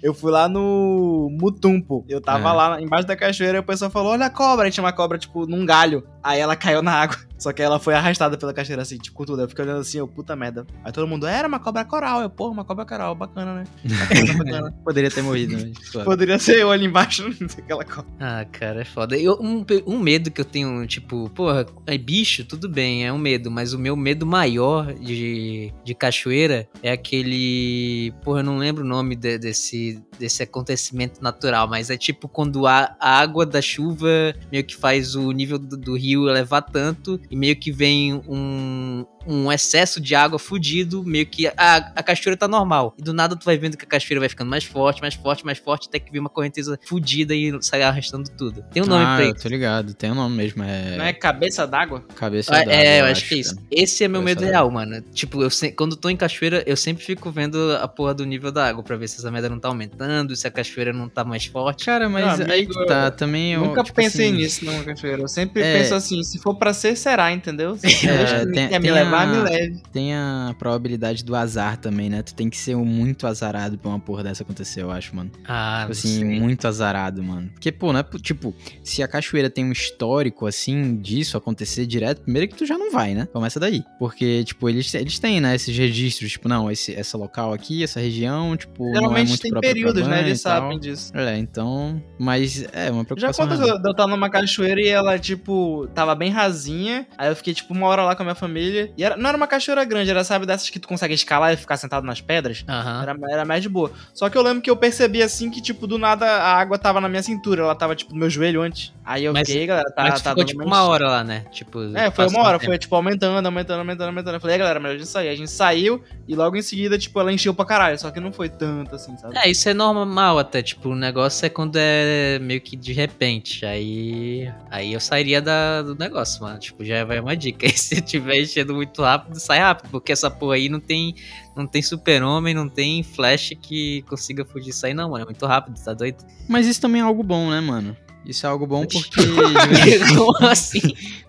[0.03, 2.53] eu fui lá no Mutumpo, eu tava É.
[2.53, 5.19] lá embaixo da cachoeira e o pessoal falou, olha a cobra, aí tinha uma cobra,
[5.19, 7.17] tipo, num galho, aí ela caiu na água.
[7.39, 9.43] Só que ela foi arrastada pela cachoeira, assim, tipo, com tudo.
[9.43, 10.67] Eu fiquei olhando assim, eu, puta merda.
[10.85, 12.23] Aí todo mundo, era uma cobra coral.
[12.23, 13.65] Eu, porra, uma cobra coral, bacana, né?
[13.85, 14.73] Bacana, bacana.
[14.85, 15.89] Poderia ter morrido, mas.
[15.91, 16.05] suave.
[16.09, 17.25] Poderia ser eu ali embaixo
[17.57, 18.11] daquela cobra.
[18.21, 19.17] Ah, cara, é foda.
[19.19, 23.19] Eu, um, um medo que eu tenho, tipo, porra, é bicho, tudo bem, é um
[23.19, 28.13] medo, mas o meu medo maior de, de cachoeira é aquele.
[28.23, 32.67] Porra, eu não lembro o nome de- desse, desse acontecimento natural, mas é tipo quando
[32.67, 37.21] a, a água da chuva meio que faz o nível do, do rio elevar tanto
[37.31, 39.05] e meio que vem um.
[39.27, 41.53] Um excesso de água fudido, meio que a,
[41.95, 42.95] a cachoeira tá normal.
[42.99, 45.45] E do nada tu vai vendo que a cachoeira vai ficando mais forte, mais forte,
[45.45, 48.65] mais forte, até que vem uma correnteza fudida e sai arrastando tudo.
[48.73, 49.43] Tem um nome ah, pra isso.
[49.43, 50.97] tô ligado, tem um nome mesmo, é.
[50.97, 52.05] Não é cabeça d'água?
[52.15, 53.41] Cabeça Ah, d'água, é, eu acho que é cara.
[53.41, 53.57] isso.
[53.71, 55.01] Esse é meu Cabeça medo real, mano.
[55.13, 58.51] Tipo, eu se- quando tô em cachoeira, eu sempre fico vendo a porra do nível
[58.53, 61.25] da água pra ver se essa merda não tá aumentando, se a cachoeira não tá
[61.25, 61.85] mais forte.
[61.87, 63.61] Cara, mas Meu aí amigo, que tá, também eu.
[63.65, 65.23] Nunca tipo pensei assim, nisso numa cachoeira.
[65.23, 65.79] Eu sempre É.
[65.79, 67.77] penso assim, se for pra ser, será, entendeu?
[67.77, 69.83] Se É, tem- tem levar, me leve.
[69.93, 72.23] Tem a probabilidade do azar também, né?
[72.23, 75.31] Tu tem que ser muito azarado pra uma porra dessa acontecer, eu acho, mano.
[75.47, 76.41] Ah, Tipo assim, sei.
[76.41, 77.49] muito azarado, mano.
[77.53, 78.03] Porque, pô, não é.
[78.03, 82.67] po- Tipo, se a cachoeira tem um histórico, assim, disso acontecer direto, primeiro que tu
[82.67, 83.27] já não vai, né?
[83.33, 83.83] Começa daí.
[83.99, 88.01] Porque, tipo, eles, eles têm, né, esses registros, tipo, não, esse, essa local aqui, essa
[88.01, 90.21] região, tipo, não é Geralmente muito tem períodos, né?
[90.21, 91.13] Eles sabem disso.
[91.17, 92.03] É, então.
[92.19, 93.45] Mas é uma Já preocupação.
[93.45, 93.83] aconteceu real.
[93.83, 97.07] de eu estar numa cachoeira e ela, tipo, tava bem rasinha.
[97.19, 98.93] Aí eu fiquei, tipo, uma hora lá com a minha família.
[98.97, 101.57] E era- não era uma cachoeira grande, era, sabe, dessas que tu consegue escalar e
[101.57, 102.65] ficar sentado nas pedras.
[102.69, 103.03] Aham.
[103.03, 103.91] Era, era mais de boa.
[104.13, 107.01] Só que eu lembro que eu percebi assim que, tipo, do nada a água tava
[107.01, 107.63] na minha cintura.
[107.63, 108.93] Ela tava, tipo, no meu joelho antes.
[109.05, 111.45] Aí eu Mas- fiquei, galera, tá, Mas tá ficou tipo uma hora lá, né?
[111.53, 112.71] Tipo, É, foi uma hora, tempo.
[112.71, 114.35] foi tipo aumentando, aumentando, aumentando, aumentando.
[114.35, 115.29] Eu falei, "É, galera, melhor a gente sair.
[115.29, 117.99] A gente saiu e logo em seguida, tipo, ela encheu pra caralho.
[117.99, 119.37] Só que não foi tanto assim, sabe?
[119.37, 123.67] É, isso é normal até, tipo, o negócio é quando é meio que de repente,
[123.67, 128.01] aí aí eu sairia da, do negócio, mano, tipo, já vai uma dica, e se
[128.01, 131.15] tiver enchendo muito rápido, sai rápido, porque essa porra aí não tem,
[131.57, 135.79] não tem super-homem, não tem flash que consiga fugir aí não, mano, é muito rápido,
[135.83, 136.25] tá doido?
[136.49, 137.97] Mas isso também é algo bom, né, mano?
[138.27, 139.21] Isso é algo bom porque.
[140.17, 140.81] Como assim?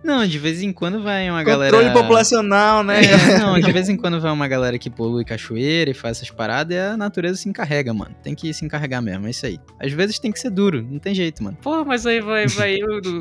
[0.04, 1.94] Não, de vez em quando vai uma Controle galera.
[1.94, 3.02] populacional, né?
[3.04, 6.30] É, não, de vez em quando vai uma galera que polui cachoeira e faz essas
[6.32, 8.16] paradas e a natureza se encarrega, mano.
[8.24, 9.60] Tem que se encarregar mesmo, é isso aí.
[9.82, 11.58] Às vezes tem que ser duro, não tem jeito, mano.
[11.62, 13.12] Porra, mas aí vai, vai eu no,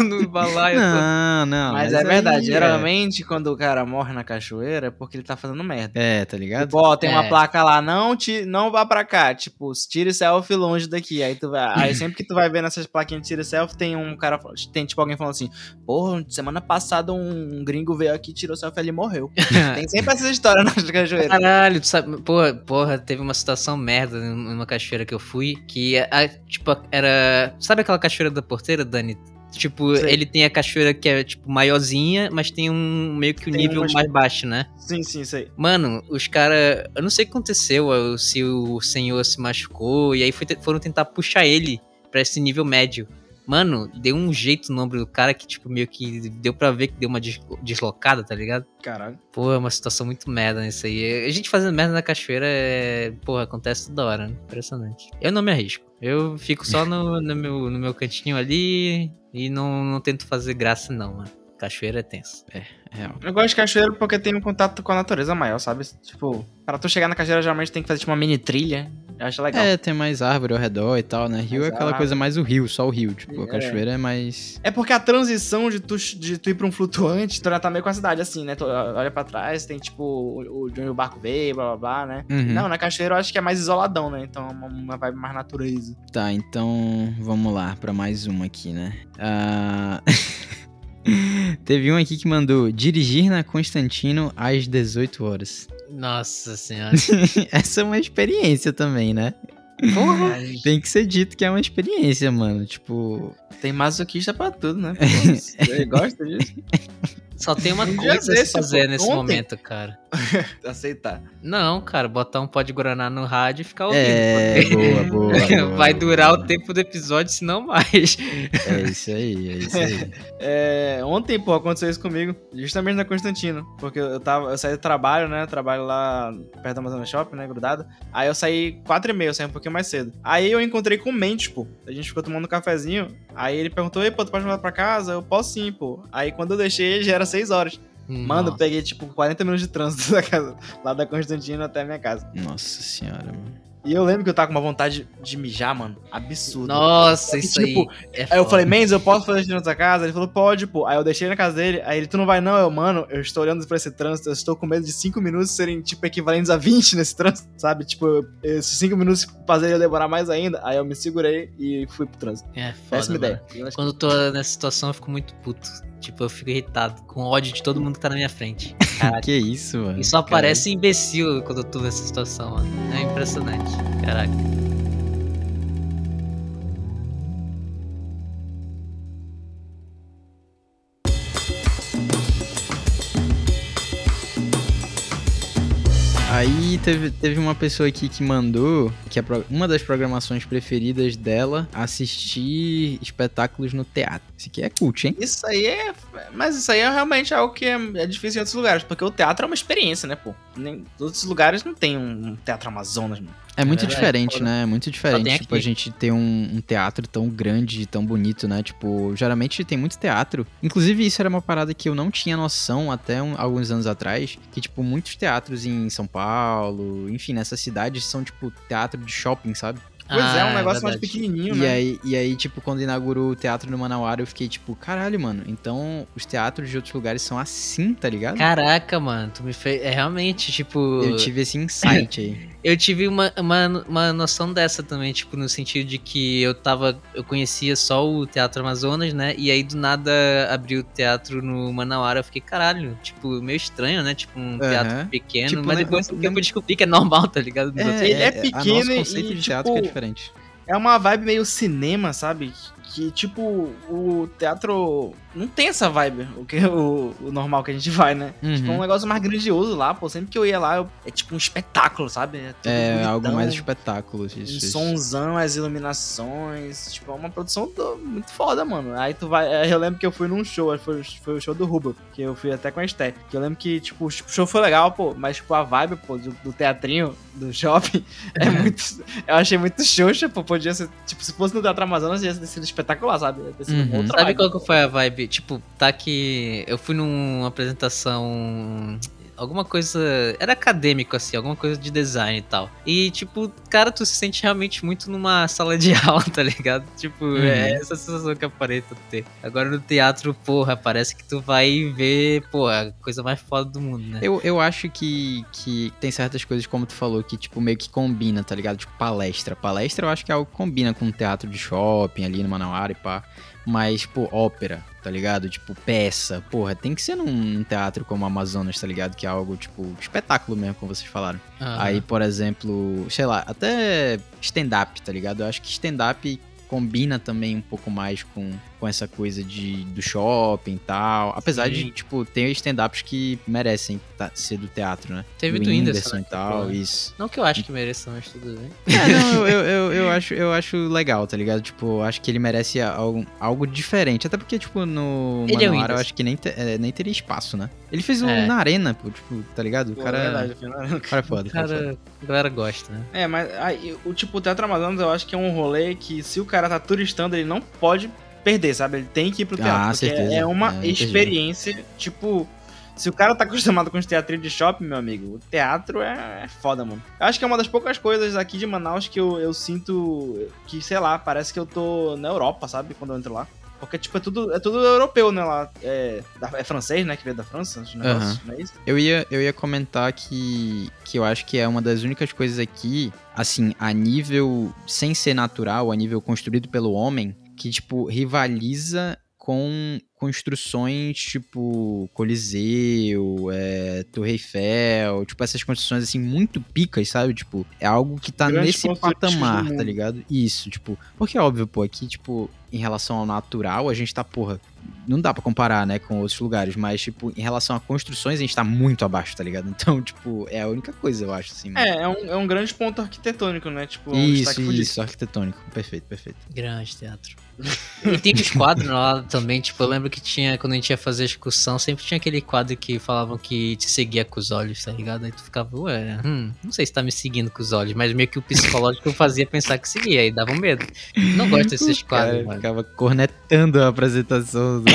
[0.00, 0.78] no, no balaio.
[0.80, 1.72] Não, não.
[1.74, 5.24] Mas, é aí verdade, é- geralmente quando o cara morre na cachoeira é porque ele
[5.24, 5.92] tá fazendo merda.
[5.94, 6.66] É, tá ligado?
[6.68, 7.28] Tipo, ó, tem uma É.
[7.28, 9.34] placa lá, não, ti, não vá pra cá.
[9.34, 11.22] Tipo, tire selfie longe daqui.
[11.22, 11.72] Aí tu vai.
[11.88, 14.40] Aí sempre que tu vai ver nessas plaquinhas de tire selfie, tem um cara.
[14.72, 15.50] Tem tipo alguém falando assim:
[15.86, 19.30] Porra, semana passada um gringo veio aqui, tirou selfie ali e morreu.
[19.74, 21.28] tem sempre essas histórias nas cachoeiras.
[21.28, 25.98] Caralho, tu sabe, porra, porra, teve uma situação merda numa cachoeira que eu fui, que,
[25.98, 27.54] a, tipo, era...
[27.58, 29.18] Sabe aquela cachoeira da porteira, Dani?
[29.52, 30.12] Tipo, Sei.
[30.12, 33.60] ele tem a cachoeira que é, tipo, maiorzinha, mas tem um meio que o Tem
[33.68, 34.66] nível mais baixo, né?
[34.76, 35.48] Sim, sim, aí.
[35.56, 36.84] Mano, os caras...
[36.94, 40.80] Eu não sei o que aconteceu, se o senhor se machucou, e aí foi foram
[40.80, 41.80] tentar puxar ele
[42.14, 43.08] pra esse nível médio.
[43.44, 46.86] Mano, deu um jeito no ombro do cara que, tipo, meio que deu pra ver
[46.86, 48.64] que deu uma des- deslocada, tá ligado?
[48.80, 49.18] Caralho.
[49.32, 51.26] Pô, é uma situação muito merda nisso aí.
[51.26, 53.12] A gente fazendo merda na cachoeira é.
[53.24, 54.34] Porra, acontece toda hora, né?
[54.44, 55.10] Impressionante.
[55.20, 55.84] Eu não me arrisco.
[56.00, 60.54] Eu fico só no, no meu, no meu cantinho ali e não, não tento fazer
[60.54, 61.30] graça, não, mano.
[61.58, 62.44] Cachoeira é tenso.
[62.92, 63.16] Real.
[63.22, 65.84] Eu gosto de cachoeira porque tem um contato com a natureza maior, sabe?
[66.02, 68.90] Tipo, pra tu chegar na cachoeira, geralmente tem que fazer tipo uma mini trilha.
[69.18, 69.62] Eu acho legal.
[69.64, 71.40] É, tem mais árvore ao redor e tal, né?
[71.40, 71.96] Rio é aquela Exato.
[71.98, 73.14] coisa mais o rio, só o rio.
[73.14, 73.46] Tipo, a É.
[73.46, 74.58] cachoeira é mais.
[74.62, 77.70] É porque a transição de tu, de tu ir pra um flutuante, tu já tá
[77.70, 78.54] meio com a cidade assim, né?
[78.56, 81.76] Tu olha pra trás, tem tipo o, o de onde o barco veio, blá blá
[81.76, 82.24] blá, né?
[82.28, 82.52] Uhum.
[82.52, 84.24] Não, na cachoeira eu acho que é mais isoladão, né?
[84.28, 85.96] Então é uma, uma vibe mais natureza.
[86.12, 88.92] Tá, então vamos lá pra mais uma aqui, né?
[89.18, 90.02] Ah,
[91.64, 95.68] Teve um aqui que mandou dirigir na Constantino às 18 horas.
[95.94, 96.94] Nossa senhora.
[97.52, 99.32] Essa é uma experiência também, né?
[99.92, 100.38] Porra!
[100.62, 102.64] Tem que ser dito que é uma experiência, mano.
[102.64, 104.94] Tipo, Tem masoquista pra tudo, né?
[105.34, 106.54] Você gosta disso?
[107.36, 109.14] Só tem uma Um coisa a se desse, fazer nesse ontem.
[109.16, 109.98] momento, cara.
[110.64, 111.20] Aceitar.
[111.42, 114.02] Não, cara, botar um pó de Guaraná no rádio e ficar ouvindo.
[114.04, 115.34] é, boa, boa,
[115.66, 115.76] boa.
[115.76, 116.44] Vai durar boa.
[116.44, 118.16] o tempo do episódio, se não mais.
[118.66, 120.10] É isso aí, é isso aí.
[120.38, 122.34] É, ontem, pô, aconteceu isso comigo.
[122.52, 123.64] Justamente na Constantino.
[123.78, 124.50] Porque eu tava.
[124.50, 125.46] Eu saí do trabalho, né?
[125.46, 126.32] Trabalho lá
[126.62, 127.46] perto da Amazônia Shopping, né?
[127.48, 127.84] Grudado.
[128.12, 130.12] Aí eu saí quatro e meia, eu saí um pouquinho mais cedo.
[130.22, 131.66] Aí eu encontrei com o Mendes, pô.
[131.86, 133.08] A gente ficou tomando um cafezinho.
[133.34, 135.12] Aí ele perguntou: Ei, pô, tu pode voltar pra casa?
[135.12, 136.04] Eu posso sim, pô.
[136.12, 137.78] Aí quando eu deixei ele, já era seis horas.
[138.06, 138.58] Mano, eu Nossa.
[138.58, 140.54] peguei tipo 40 minutos de trânsito da casa,
[140.84, 142.28] lá da Constantino até a minha casa.
[142.34, 143.64] Nossa senhora, mano.
[143.86, 145.96] E eu lembro que eu tava com uma vontade de mijar, mano.
[146.10, 146.68] Absurdo.
[146.68, 147.96] Nossa, E, isso tipo, aí.
[148.14, 150.04] É Aí eu falei, Mendes, eu posso fazer xixi na tua casa?
[150.04, 150.86] Ele falou, pode, pô.
[150.86, 152.56] Aí eu deixei na casa dele, aí ele, tu não vai não?
[152.56, 155.50] Eu, mano, eu estou olhando pra esse trânsito, eu estou com medo de 5 minutos
[155.50, 157.84] serem, tipo, equivalentes a 20 nesse trânsito, sabe?
[157.84, 160.62] Tipo, eu- esses 5 minutos fazeriam demorar mais ainda.
[160.64, 162.48] Aí eu me segurei e fui pro trânsito.
[162.54, 163.38] É foda, Péssima mano.
[163.52, 163.70] ideia.
[163.74, 165.68] Quando eu tô nessa situação, eu fico muito puto.
[166.04, 168.74] Tipo, eu fico irritado, com ódio de todo mundo que tá na minha frente.
[168.98, 169.20] Caraca.
[169.24, 170.00] Que isso, mano.
[170.00, 172.68] E só aparece imbecil quando eu tô nessa situação, mano.
[172.94, 173.70] É impressionante.
[174.04, 174.32] Caraca.
[186.30, 191.68] Aí teve, teve uma pessoa aqui que mandou que pro- uma das programações preferidas dela
[191.72, 194.33] assistir espetáculos no teatro.
[194.36, 195.16] Isso aqui é cult, hein?
[195.18, 195.94] Isso aí é.
[196.32, 199.10] Mas isso aí é realmente algo que é, é difícil em outros lugares, porque o
[199.10, 200.34] teatro é uma experiência, né, pô?
[200.56, 203.34] Nem, outros lugares não tem um teatro Amazonas, mano.
[203.56, 204.44] É muito verdade, diferente, foda.
[204.44, 204.62] né?
[204.62, 208.48] É muito diferente, tipo, a gente ter um, um teatro tão grande e tão bonito,
[208.48, 208.64] né?
[208.64, 210.44] Tipo, geralmente tem muito teatro.
[210.60, 214.36] Inclusive, isso era uma parada que eu não tinha noção até um- alguns anos atrás.
[214.50, 219.54] Que, tipo, muitos teatros em São Paulo, enfim, nessas cidades são, tipo, teatro de shopping,
[219.54, 219.78] sabe?
[220.06, 221.00] Pois é, Ah, um negócio mais verdade.
[221.00, 221.68] pequenininho, E né?
[221.72, 225.42] aí, e aí, tipo, quando inaugurou o teatro no Manauara, eu fiquei tipo, caralho, mano,
[225.46, 228.36] então os teatros de outros lugares são assim, tá ligado?
[228.36, 229.82] Caraca, mano, tu me fez.
[229.82, 230.78] É realmente, tipo.
[231.02, 232.48] Eu tive esse insight aí.
[232.64, 236.98] Eu tive uma, uma, uma noção dessa também, tipo, no sentido de que eu tava.
[237.14, 239.34] Eu conhecia só o Teatro Amazonas, né?
[239.36, 240.10] E aí do nada
[240.50, 242.20] abriu o teatro no Manauara.
[242.20, 244.14] Eu fiquei, caralho, tipo, meio estranho, né?
[244.14, 245.06] Tipo, um teatro Aham.
[245.08, 245.48] pequeno.
[245.50, 247.66] Tipo, mas depois não- eu descobri que é normal, tá ligado?
[247.66, 250.32] Outros- Ele é a pequeno nosso conceito e, de teatro que é tipo, diferente.
[250.66, 252.50] É uma vibe meio cinema, sabe?
[252.94, 253.42] Que, tipo,
[253.90, 258.14] o teatro não tem essa vibe, o, que, o, o normal que a gente vai,
[258.14, 258.32] né?
[258.40, 258.54] Uhum.
[258.54, 260.08] Tipo, é um negócio mais grandioso lá, pô.
[260.08, 262.38] Sempre que eu ia lá, eu- é tipo um espetáculo, sabe?
[262.64, 264.38] É, É algo mais espetáculo, Um isso.
[264.38, 264.70] isso.
[264.70, 266.92] sonzão, as iluminações.
[266.92, 268.96] Tipo, é uma produção do- muito foda, mano.
[268.98, 269.46] Aí tu vai.
[269.52, 272.22] é, Eu lembro que eu fui num show, foi, foi o show do Rubel, que
[272.22, 273.12] eu fui até com a Esté.
[273.28, 276.16] Que eu lembro que, tipo, o show foi legal, pô, mas, tipo, a vibe, pô,
[276.16, 279.02] do, do teatrinho, do shopping, é muito.
[279.26, 280.44] Eu achei muito xoxa, pô.
[280.44, 280.88] Podia ser.
[281.06, 283.40] Tipo, se fosse no Teatro Amazonas, ia ter sido espetacular, sabe?
[283.42, 284.06] Uhum.
[284.06, 284.36] Sabe vibe.
[284.36, 285.26] qual que foi a vibe?
[285.26, 286.64] Tipo, tá que.
[286.66, 288.98] Eu fui numa apresentação.
[289.36, 289.98] Alguma coisa.
[290.38, 292.70] Era acadêmico, assim, alguma coisa de design e tal.
[292.86, 296.84] E, tipo, cara, tu se sente realmente muito numa sala de aula, tá ligado?
[296.96, 297.38] Tipo, Uhum.
[297.44, 299.24] é essa sensação que aparenta ter.
[299.42, 303.80] Agora no teatro, porra, parece que tu vai ver, porra, a coisa mais foda do
[303.80, 304.20] mundo, né?
[304.22, 307.88] Eu, eu acho que, que tem certas coisas, como tu falou, que, tipo, meio que
[307.88, 308.76] combina, tá ligado?
[308.76, 309.56] Tipo, palestra.
[309.56, 312.92] Palestra eu acho que é algo que combina com teatro de shopping ali no Manauara
[312.92, 313.22] e pá.
[313.66, 315.50] Mas, pô, ópera, tá ligado?
[315.50, 316.42] Tipo, peça.
[316.50, 319.14] Porra, tem que ser num, teatro como Amazonas, tá ligado?
[319.14, 321.38] Que é algo, tipo, espetáculo mesmo, como vocês falaram.
[321.60, 321.82] Aham.
[321.82, 325.42] Aí, por exemplo, sei lá, até stand-up, tá ligado?
[325.42, 330.02] Eu acho que stand-up combina também um pouco mais com, com essa coisa de, do
[330.02, 331.32] shopping e tal.
[331.36, 331.90] Apesar de, Sim.
[331.90, 335.24] tipo, ter stand-ups que merecem tá- ser do teatro, né?
[335.38, 337.14] Teve do do Whindersson, e tal, isso.
[337.18, 338.70] Não que eu acho que mereça, mas tudo bem.
[338.86, 341.60] É, não, eu, eu, eu, acho, eu acho legal, tá ligado?
[341.62, 344.26] Tipo, eu acho que ele merece algo, algo diferente.
[344.26, 346.92] Até porque, tipo, no Ele é o Manauara eu acho que nem, te- é, nem
[346.92, 347.70] teria espaço, né?
[347.90, 348.44] Ele fez o É.
[348.46, 349.92] na arena, pô, tipo, tá ligado?
[349.92, 350.52] O cara, é verdade,
[350.96, 351.48] o cara é foda.
[351.48, 351.98] o cara é foda.
[352.22, 353.04] A galera gosta, né?
[353.12, 356.22] É, mas aí, o tipo, o Teatro Amazonas eu acho que é um rolê que
[356.22, 358.10] se o cara tá turistando, ele não pode
[358.44, 358.98] perder, sabe?
[358.98, 359.72] Ele tem que ir pro teatro.
[359.74, 360.34] Ah, porque certeza.
[360.34, 361.04] é uma É, entendi.
[361.04, 362.46] experiência, tipo.
[362.96, 366.42] Se o cara tá acostumado com os teatrinhos de shopping, meu amigo, o teatro é,
[366.44, 367.02] é foda, mano.
[367.18, 370.46] Eu acho que é uma das poucas coisas aqui de Manaus que eu, eu sinto
[370.68, 372.94] que, sei lá, parece que eu tô na Europa, sabe?
[372.94, 373.48] Quando eu entro lá.
[373.80, 375.42] Porque, tipo, é tudo, é tudo europeu, né?
[375.42, 376.22] Lá é,
[376.52, 377.16] é francês, né?
[377.16, 378.72] Que veio da França, os negócios, não é isso?
[378.86, 382.60] Eu ia, eu ia comentar que, que eu acho que é uma das únicas coisas
[382.60, 389.18] aqui, assim, a nível sem ser natural, a nível construído pelo homem, que, tipo, rivaliza
[389.36, 397.34] com construções tipo Coliseu, é, Torre Eiffel, tipo essas construções assim muito picas, sabe?
[397.34, 400.24] Tipo, é algo que tá Grandes nesse patamar, tá ligado?
[400.30, 404.24] Isso, tipo, porque é óbvio, pô, aqui, tipo, em relação ao natural, a gente tá,
[404.24, 404.60] porra,
[405.06, 408.42] não dá pra comparar, né, com outros lugares, mas, tipo, em relação a construções, a
[408.42, 409.64] gente tá muito abaixo, tá ligado?
[409.84, 411.70] Então, tipo, é a única coisa, eu acho, assim.
[411.70, 411.86] mano.
[411.86, 413.86] É, é um, é um grande ponto arquitetônico, né?
[413.86, 415.58] Tipo, um isso, isso, arquitetônico.
[415.72, 416.38] Perfeito, perfeito.
[416.54, 417.36] Grande teatro.
[418.04, 420.96] E tem os quadros lá também, tipo, eu lembro que tinha, quando a gente ia
[420.96, 424.92] fazer excursão, sempre tinha aquele quadro que falavam que te seguia com os olhos, tá
[424.92, 425.24] ligado?
[425.24, 428.12] Aí tu ficava, ué, hum, não sei se tá me seguindo com os olhos, mas
[428.12, 430.86] meio que o psicológico fazia pensar que seguia, aí dava um medo.
[431.36, 432.56] Não gosto desses O cara quadros, mano.
[432.60, 434.80] ficava cornetando a apresentação.
[434.82, 434.84] do-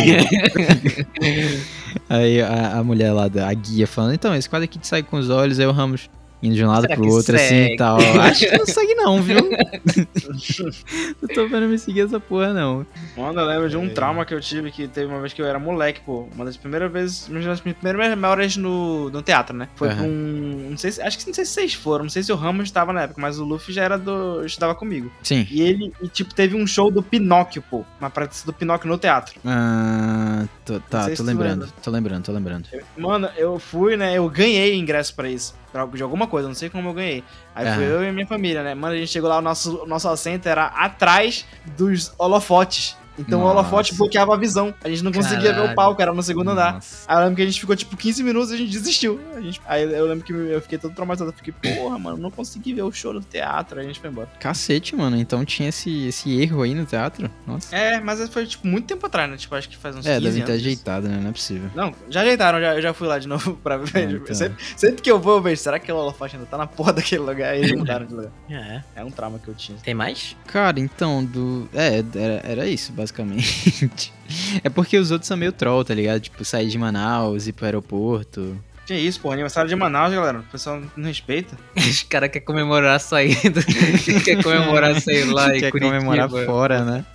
[2.10, 5.04] Aí a, a mulher lá, da, a guia, falando, então, esse quadro aqui te sai
[5.04, 6.10] com os olhos, aí o Ramos,
[6.42, 7.74] indo de um lado Será pro outro assim segue?
[7.74, 7.98] e tal.
[8.22, 9.50] Acho que não segue não, viu?
[11.22, 12.86] não tô vendo me seguir essa porra não.
[13.18, 13.90] Mano, eu lembro de um É.
[13.90, 16.28] trauma que eu tive que teve uma vez que eu era moleque, pô.
[16.34, 19.68] Uma das primeiras vezes, uma das minhas primeiras memórias no, no teatro, né?
[19.76, 19.98] Foi Aham.
[19.98, 20.68] pra um.
[20.72, 22.66] Não sei se, acho que não sei se vocês foram, não sei se o Ramos
[22.66, 24.46] estava na época, mas o Luffy já era do.
[24.46, 25.12] estudava comigo.
[25.24, 25.48] Sim.
[25.50, 27.84] E ele, e, tipo, teve um show do Pinóquio, pô.
[28.00, 29.40] Uma apresentação do Pinóquio no teatro.
[29.46, 31.76] Ah, tô, tá, tô se tu lembrando, lembra.
[31.84, 32.68] tô lembrando, tô lembrando.
[32.98, 34.18] Mano, eu fui, né?
[34.18, 35.54] Eu ganhei ingresso pra isso.
[35.94, 37.24] De alguma coisa, não sei como eu ganhei.
[37.54, 37.94] Aí fui Aham.
[37.94, 38.74] eu e minha família, né?
[38.74, 41.46] Mano, a gente chegou lá, o nosso, o nosso assento era atrás
[41.78, 42.98] dos holofotes.
[43.20, 43.60] Então o Nossa.
[43.60, 44.74] holofote bloqueava a visão.
[44.84, 45.72] A gente não conseguia ver Caralho.
[45.72, 46.74] o palco, era no segundo andar.
[46.76, 47.06] Nossa.
[47.08, 49.20] Aí eu lembro que a gente ficou tipo 15 minutos e a gente desistiu.
[49.36, 51.32] A gente- aí eu lembro que eu fiquei todo traumatizado.
[51.32, 53.80] Eu fiquei, porra, mano, não consegui ver o show no teatro.
[53.80, 54.30] Aí a gente foi embora.
[54.40, 55.18] Cacete, mano.
[55.18, 57.30] Então tinha esse, esse erro aí no teatro?
[57.46, 57.76] Nossa.
[57.76, 59.38] É, mas foi tipo muito tempo atrás, né?
[59.38, 61.20] Tipo, acho que faz uns É, 15 deve ter ajeitado, né?
[61.22, 61.70] Não é possível.
[61.76, 64.08] Não, já ajeitaram, já, eu já fui lá de novo pra ver.
[64.08, 64.36] Ah, então.
[64.36, 66.94] sempre, sempre que eu vou, eu vejo, será que aquele holofote ainda tá na porra
[66.94, 67.50] daquele lugar?
[67.54, 68.32] Aí eles mudaram de lugar.
[68.50, 68.82] É.
[68.96, 69.78] É um trauma que eu tinha.
[69.80, 70.36] Tem mais?
[70.48, 71.70] Cara, então, do.
[71.74, 73.09] É, era, era isso, basicamente.
[74.64, 76.20] É porque os outros são meio troll, tá ligado?
[76.22, 78.56] Tipo, sair de Manaus, ir pro aeroporto.
[78.90, 80.40] Que isso, pô, aniversário de Manaus, galera.
[80.40, 81.56] O pessoal não respeita.
[81.78, 83.62] Os caras querem comemorar a saída.
[84.26, 85.96] quer comemorar, sei lá, em Quer Curitiba.
[85.96, 87.06] comemorar fora, né?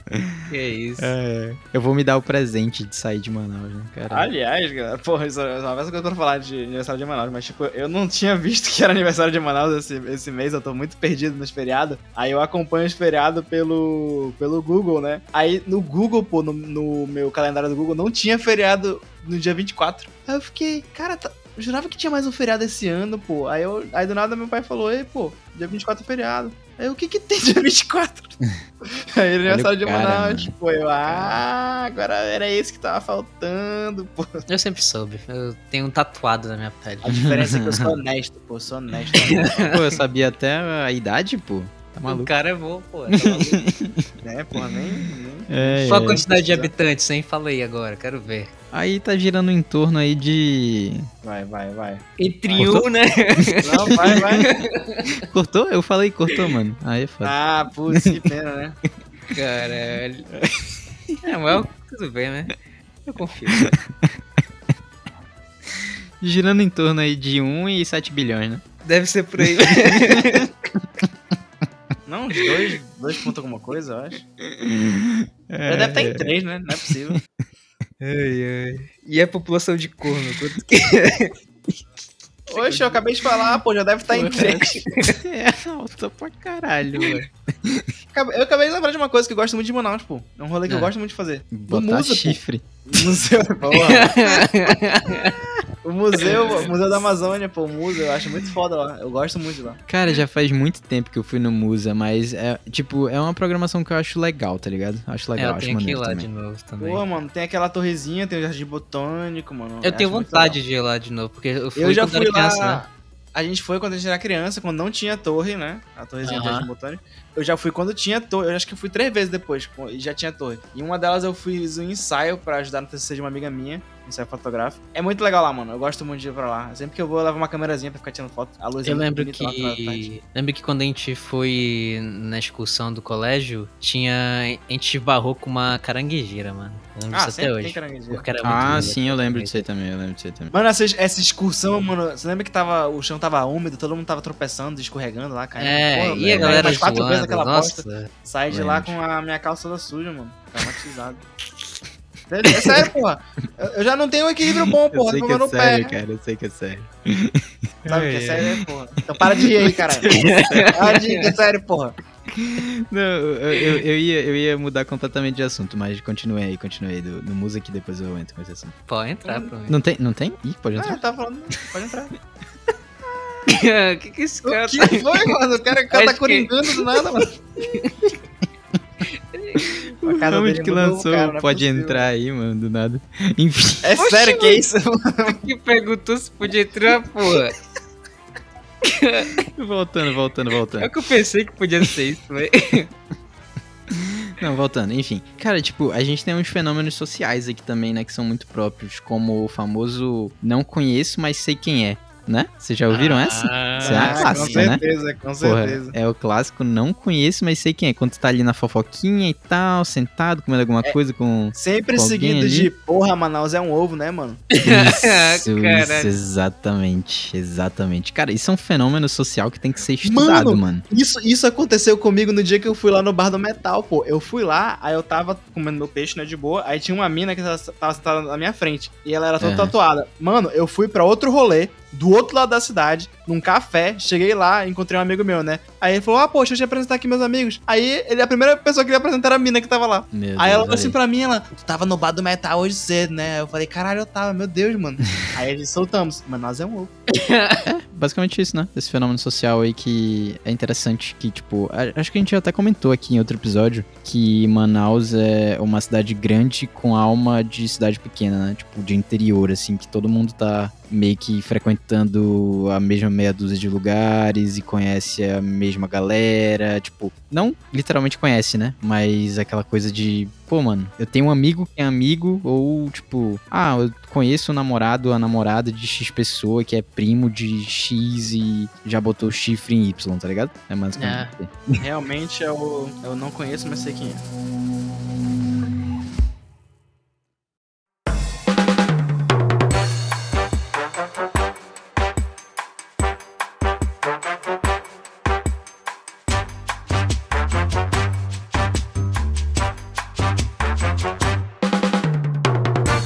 [0.50, 1.00] Que isso.
[1.04, 1.52] É.
[1.72, 4.20] Eu vou me dar o presente de sair de Manaus, né, cara?
[4.20, 7.04] Aliás, galera, porra, isso é uma vez que eu tô pra falar de aniversário de
[7.04, 10.52] Manaus, mas tipo, eu não tinha visto que era aniversário de Manaus esse, esse mês,
[10.52, 11.98] eu tô muito perdido nos feriados.
[12.14, 15.22] Aí eu acompanho os feriados pelo, pelo Google, né?
[15.32, 19.52] Aí no Google, pô, no, no meu calendário do Google, não tinha feriado no dia
[19.52, 20.08] 24.
[20.28, 23.48] Aí eu fiquei, cara, tá- jurava que tinha mais um feriado esse ano, pô.
[23.48, 26.52] Aí, eu, aí do nada meu pai falou, ei, pô, dia 24 é feriado.
[26.78, 28.28] Aí o que que tem dia 24?
[29.16, 30.56] aí aniversário de Manaus, mano.
[30.58, 34.26] pô, eu, ah, agora era esse que tava faltando, pô.
[34.48, 35.20] Eu sempre soube.
[35.28, 37.00] Eu tenho um tatuado na minha pele.
[37.04, 39.12] A diferença é que eu sou honesto, pô, eu sou honesto.
[39.76, 41.62] Pô, eu sabia até a idade, pô.
[41.94, 42.24] Tá O maluco?
[42.24, 43.04] cara é bom, pô.
[43.04, 43.08] Tá
[44.24, 44.92] né, pô, nem...
[44.92, 45.34] nem...
[45.48, 46.06] É, Qual a é.
[46.06, 47.22] quantidade de habitantes, hein?
[47.22, 48.48] Fala aí agora, quero ver.
[48.72, 51.00] Aí tá girando em torno aí de.
[51.22, 51.98] Vai, vai, vai.
[52.18, 52.86] Entre Cortou?
[52.86, 53.04] um, né?
[53.72, 54.38] Não, vai, vai.
[55.32, 55.68] Cortou?
[55.70, 56.76] Eu falei cortou, mano.
[56.84, 57.30] Aí é foda.
[57.30, 58.72] Ah, putz, que pena, né?
[59.32, 60.24] Caralho.
[61.22, 62.48] É, mas tudo bem, né?
[63.06, 63.48] Eu confio.
[66.20, 68.60] Girando em torno aí de 1 e 7 bilhões, né?
[68.84, 69.56] Deve ser por aí.
[72.14, 74.26] Não, uns dois, dois pontos alguma coisa, eu acho.
[75.48, 76.58] É, Já deve estar em três, né?
[76.58, 77.20] Não é possível.
[78.00, 78.08] Ai,
[78.68, 78.80] ai.
[79.06, 80.34] E a população de corno?
[80.38, 80.76] Quanto que
[82.56, 84.84] Oxe, eu acabei de falar, pô, já deve estar em três.
[85.24, 87.20] É alta pra caralho, mano.
[88.10, 90.20] Acabei- Eu acabei de lembrar de uma coisa que eu gosto muito de Manaus, pô.
[90.38, 90.80] É um rolê que eu Ah.
[90.82, 91.42] gosto muito de fazer.
[91.50, 92.62] Botar Musa, chifre.
[93.02, 93.88] Museu, porra.
[95.84, 98.98] O museu, o museu da Amazônia, pô, o museu, eu acho muito foda lá.
[99.00, 99.76] Eu gosto muito de lá.
[99.86, 103.34] Cara, já faz muito tempo que eu fui no Musa, mas é, tipo, é uma
[103.34, 104.98] programação que eu acho legal, tá ligado?
[105.06, 106.26] Acho É, legal, eu acho tenho que ir lá também.
[106.26, 106.92] de novo também.
[106.92, 109.80] Pô, mano, tem aquela torrezinha, tem o jardim botânico, mano.
[109.82, 112.02] eu tenho acho muito vontade de ir lá de novo, porque eu fui Eu já
[112.02, 112.76] quando fui era criança, lá.
[112.76, 112.82] né?
[113.34, 115.80] A gente foi quando a gente era criança, quando não tinha torre, né?
[115.96, 116.44] A torrezinha do.
[116.44, 117.02] Jardim Botânico.
[117.34, 118.48] Eu já fui quando tinha torre.
[118.48, 120.56] Eu acho que eu fui três vezes depois e já tinha torre.
[120.72, 123.82] E uma delas eu fiz um ensaio pra ajudar no TCC de uma amiga minha.
[124.06, 124.84] Ensaio fotográfico.
[124.92, 125.72] É muito legal lá, mano.
[125.72, 126.74] Eu gosto muito de ir pra lá.
[126.74, 128.50] Sempre que eu vou, eu levo uma câmerazinha pra ficar tirando foto.
[128.60, 130.22] A luz é Eu muito lembro bonita lá que.
[130.34, 134.58] Lembro que quando a gente foi na excursão do colégio, tinha.
[134.68, 136.72] A gente esbarrou com uma caranguejeira, mano.
[136.96, 137.72] Eu lembro Ah, disso até hoje.
[138.08, 140.50] Porque era muito Ah, sim, eu lembro disso aí também, eu lembro disso aí também.
[140.52, 144.06] Mano, essa, essa excursão, mano, você lembra que tava, o chão tava úmido, todo mundo
[144.06, 145.66] tava tropeçando, escorregando lá, caindo.
[145.66, 147.82] É, Pô, e a galera faz quatro vezes zoando, aquela nossa.
[147.82, 148.10] bosta.
[148.22, 150.30] Saí de lá com a minha calça toda suja, mano.
[150.52, 151.16] Traumatizado.
[152.28, 153.20] Sério, É sério, porra.
[153.58, 155.10] Eu, eu já não tenho um equilíbrio bom, Eu porra.
[155.12, 155.90] sei Tô que é sério, pé.
[156.00, 156.82] cara, eu sei que é sério.
[157.86, 158.88] Sabe o que é sério, né, porra?
[158.96, 160.00] Então para de rir aí, caralho.
[160.78, 161.94] Para de rir, que é sério, porra.
[162.90, 166.94] Não, eu, eu, eu ia, eu ia mudar completamente de assunto, mas continue aí, continue
[166.94, 168.72] aí do, do Musa que depois eu entro com esse assunto.
[168.86, 169.50] Pode entrar mim.
[169.68, 169.96] Não tem?
[170.00, 170.32] Não tem?
[170.42, 170.96] Ih, pode Ah, entrar.
[170.98, 171.42] tá falando.
[171.72, 172.06] Pode entrar.
[173.46, 175.54] O que que esse cara O que foi, mano?
[175.54, 177.28] O cara, o cara tá que- coringando do nada, mano.
[180.02, 183.00] A O casa dele que lançou cara, é pode entrar aí, mano, do nada.
[183.38, 183.78] Enfim.
[183.82, 184.76] É sério que é isso?
[185.46, 187.50] que perguntou se podia entrar, porra?
[189.56, 190.84] Voltando, voltando, É voltando.
[190.84, 192.50] o que eu pensei que podia ser isso, velho.
[194.42, 195.22] Não, voltando, enfim.
[195.38, 199.00] Cara, tipo, a gente tem uns fenômenos sociais aqui também, né, que são muito próprios,
[199.00, 201.96] como o famoso não conheço, mas sei quem é.
[202.26, 202.46] Né?
[202.58, 203.46] Vocês já ouviram essa?
[203.50, 204.78] Ah, Isso é uma Ah, clássica, com né?
[204.78, 205.34] certeza, com Porra,
[205.68, 205.90] certeza.
[205.94, 207.94] é o clássico, não conheço, mas sei quem é.
[207.94, 210.92] Quando tu tá ali na fofoquinha e tal, sentado, comendo alguma É.
[210.92, 211.50] coisa com.
[211.54, 212.48] Sempre Com seguido ali?
[212.48, 214.36] de porra, Manaus é um ovo, né, mano?
[214.50, 218.12] Isso, isso, exatamente, exatamente.
[218.12, 220.82] Cara, isso é um fenômeno social que tem que ser estudado, Mano, mano.
[220.92, 224.04] Isso, isso aconteceu comigo no dia que eu fui lá no bar do metal, pô.
[224.06, 226.62] Eu fui lá, aí eu tava comendo meu peixe, né, de boa.
[226.66, 228.90] Aí tinha uma mina que tava, tava sentada na minha frente.
[229.04, 229.56] E ela era toda É.
[229.56, 230.06] tatuada.
[230.20, 233.96] Mano, eu fui pra outro rolê, do outro lado da cidade, num café.
[233.98, 235.58] Cheguei lá, encontrei um amigo meu, né?
[235.80, 237.60] Aí ele falou: Ah, poxa, deixa eu te apresentar aqui meus amigos.
[237.66, 240.04] Aí ele, a primeira pessoa que ele ia apresentar era a mina que tava lá.
[240.12, 242.60] Meu Aí ela Deus, falou assim pra mim, ela, tu tava no bar do metal
[242.60, 243.40] hoje cedo, né?
[243.40, 244.98] Eu falei, caralho, eu tava, meu Deus, mano.
[245.36, 247.82] aí gente soltamos, mas nós é um aí.
[247.92, 248.68] Basicamente isso, né?
[248.74, 252.92] Esse fenômeno social aí que é interessante, que, tipo, acho que a gente até comentou
[252.92, 258.46] aqui em outro episódio que Manaus é uma cidade grande com alma de cidade pequena,
[258.46, 258.54] né?
[258.54, 263.58] Tipo, de interior, assim, que todo mundo tá meio que frequentando a mesma meia dúzia
[263.58, 268.74] de lugares e conhece a mesma galera, tipo, não literalmente conhece, né?
[268.80, 273.40] Mas aquela coisa de, pô, mano, eu tenho um amigo que é amigo, ou tipo,
[273.50, 278.32] ah, eu conheço o namorado, a namorada de X pessoa que é primo de X
[278.32, 280.50] e já botou chifre em Y, tá ligado?
[280.68, 281.28] É mais É.
[281.70, 285.23] Realmente eu, eu não conheço, mas sei quem é.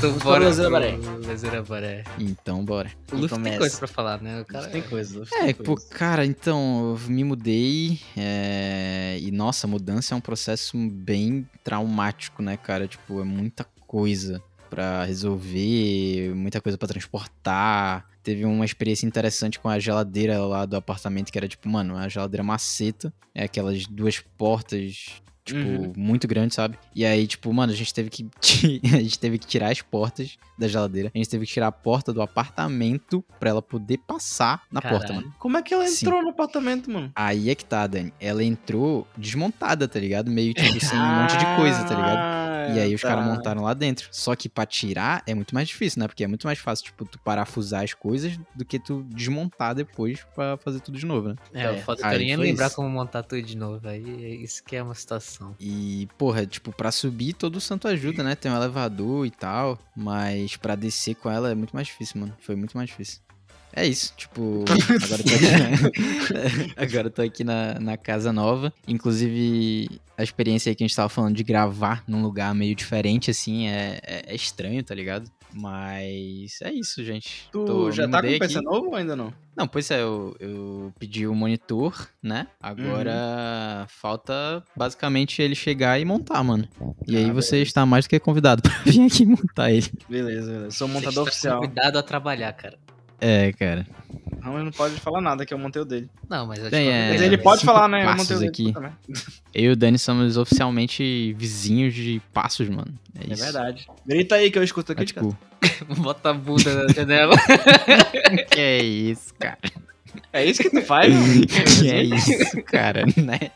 [0.08, 0.98] Então pro bora Lezeira Baré.
[1.26, 2.04] Lezeira Baré.
[2.18, 2.90] Então, bora.
[3.12, 3.58] O Luffy tem começa?
[3.58, 4.40] coisa pra falar, né?
[4.40, 5.22] O cara tem coisa.
[5.34, 11.48] É, pô, cara, então, eu me mudei é, e, nossa, mudança é um processo bem
[11.62, 12.86] traumático, né, cara?
[12.88, 18.06] Tipo, é muita coisa pra resolver, muita coisa pra transportar.
[18.22, 22.08] Teve uma experiência interessante com a geladeira lá do apartamento, que era tipo, mano, a
[22.08, 25.92] geladeira maceta, é aquelas duas portas tipo, Uhum.
[25.96, 26.78] muito grande, sabe?
[26.94, 28.26] E aí, tipo, mano, a gente teve que
[28.94, 31.10] a gente teve que tirar as portas da geladeira.
[31.14, 35.06] A gente teve que tirar a porta do apartamento pra ela poder passar na porta,
[35.08, 35.14] Caralho.
[35.26, 35.34] mano.
[35.38, 36.06] Como é que ela Sim.
[36.06, 37.10] entrou no apartamento, mano?
[37.14, 38.12] Aí é que tá, Dani.
[38.20, 40.30] Ela entrou desmontada, tá ligado?
[40.30, 42.47] Meio tipo sem um monte de coisa, tá ligado?
[42.74, 43.08] E aí os tá.
[43.08, 44.08] caras montaram lá dentro.
[44.10, 46.06] Só que pra tirar é muito mais difícil, né?
[46.08, 50.20] Porque é muito mais fácil, tipo, tu parafusar as coisas do que tu desmontar depois
[50.34, 51.36] pra fazer tudo de novo, né?
[51.54, 52.76] É, o É, foda é que eu nem lembrar isso.
[52.76, 53.86] como montar tudo de novo.
[53.88, 55.54] Aí é isso que é uma situação.
[55.60, 58.34] E, porra, tipo, pra subir todo o santo ajuda, né?
[58.34, 59.78] Tem um elevador e tal.
[59.96, 62.34] Mas pra descer com ela é muito mais difícil, mano.
[62.40, 63.20] Foi muito mais difícil.
[63.72, 68.72] É isso, tipo, agora eu tô aqui, agora eu tô aqui na, na casa nova.
[68.88, 73.30] Inclusive, a experiência aí que a gente tava falando de gravar num lugar meio diferente,
[73.30, 75.30] assim, é, é, é estranho, tá ligado?
[75.54, 77.48] Mas é isso, gente.
[77.52, 78.64] Tu Tô- já tá com o PC aqui.
[78.64, 79.32] novo ou ainda não?
[79.56, 82.46] Não, pois é, eu, eu pedi o monitor, né?
[82.60, 86.68] Agora falta basicamente ele chegar e montar, mano.
[87.06, 89.90] E aí Ah, você está mais do que convidado pra vir aqui montar ele.
[90.08, 90.70] Beleza, beleza.
[90.70, 91.60] Sou Você montador está oficial.
[91.60, 92.78] convidado a trabalhar, cara.
[93.20, 93.86] É, cara.
[94.40, 96.08] Ramos não pode falar nada que eu montei o dele.
[96.28, 98.04] Não, mas eu te Bem, é, Mas ele pode falar, né?
[98.04, 98.72] Eu montei o dele aqui.
[98.72, 98.92] também.
[99.52, 102.94] Eu e o Dani somos oficialmente vizinhos de passos, mano.
[103.18, 103.42] É, É isso.
[103.42, 103.86] verdade.
[104.06, 105.28] Grita aí que eu escuto aqui É de casa.
[105.28, 107.34] tipo, Bota a bunda na janela.
[108.52, 109.58] que é isso, cara?
[110.32, 111.46] É isso que tu faz, mano?
[111.80, 113.50] que é isso, cara, né?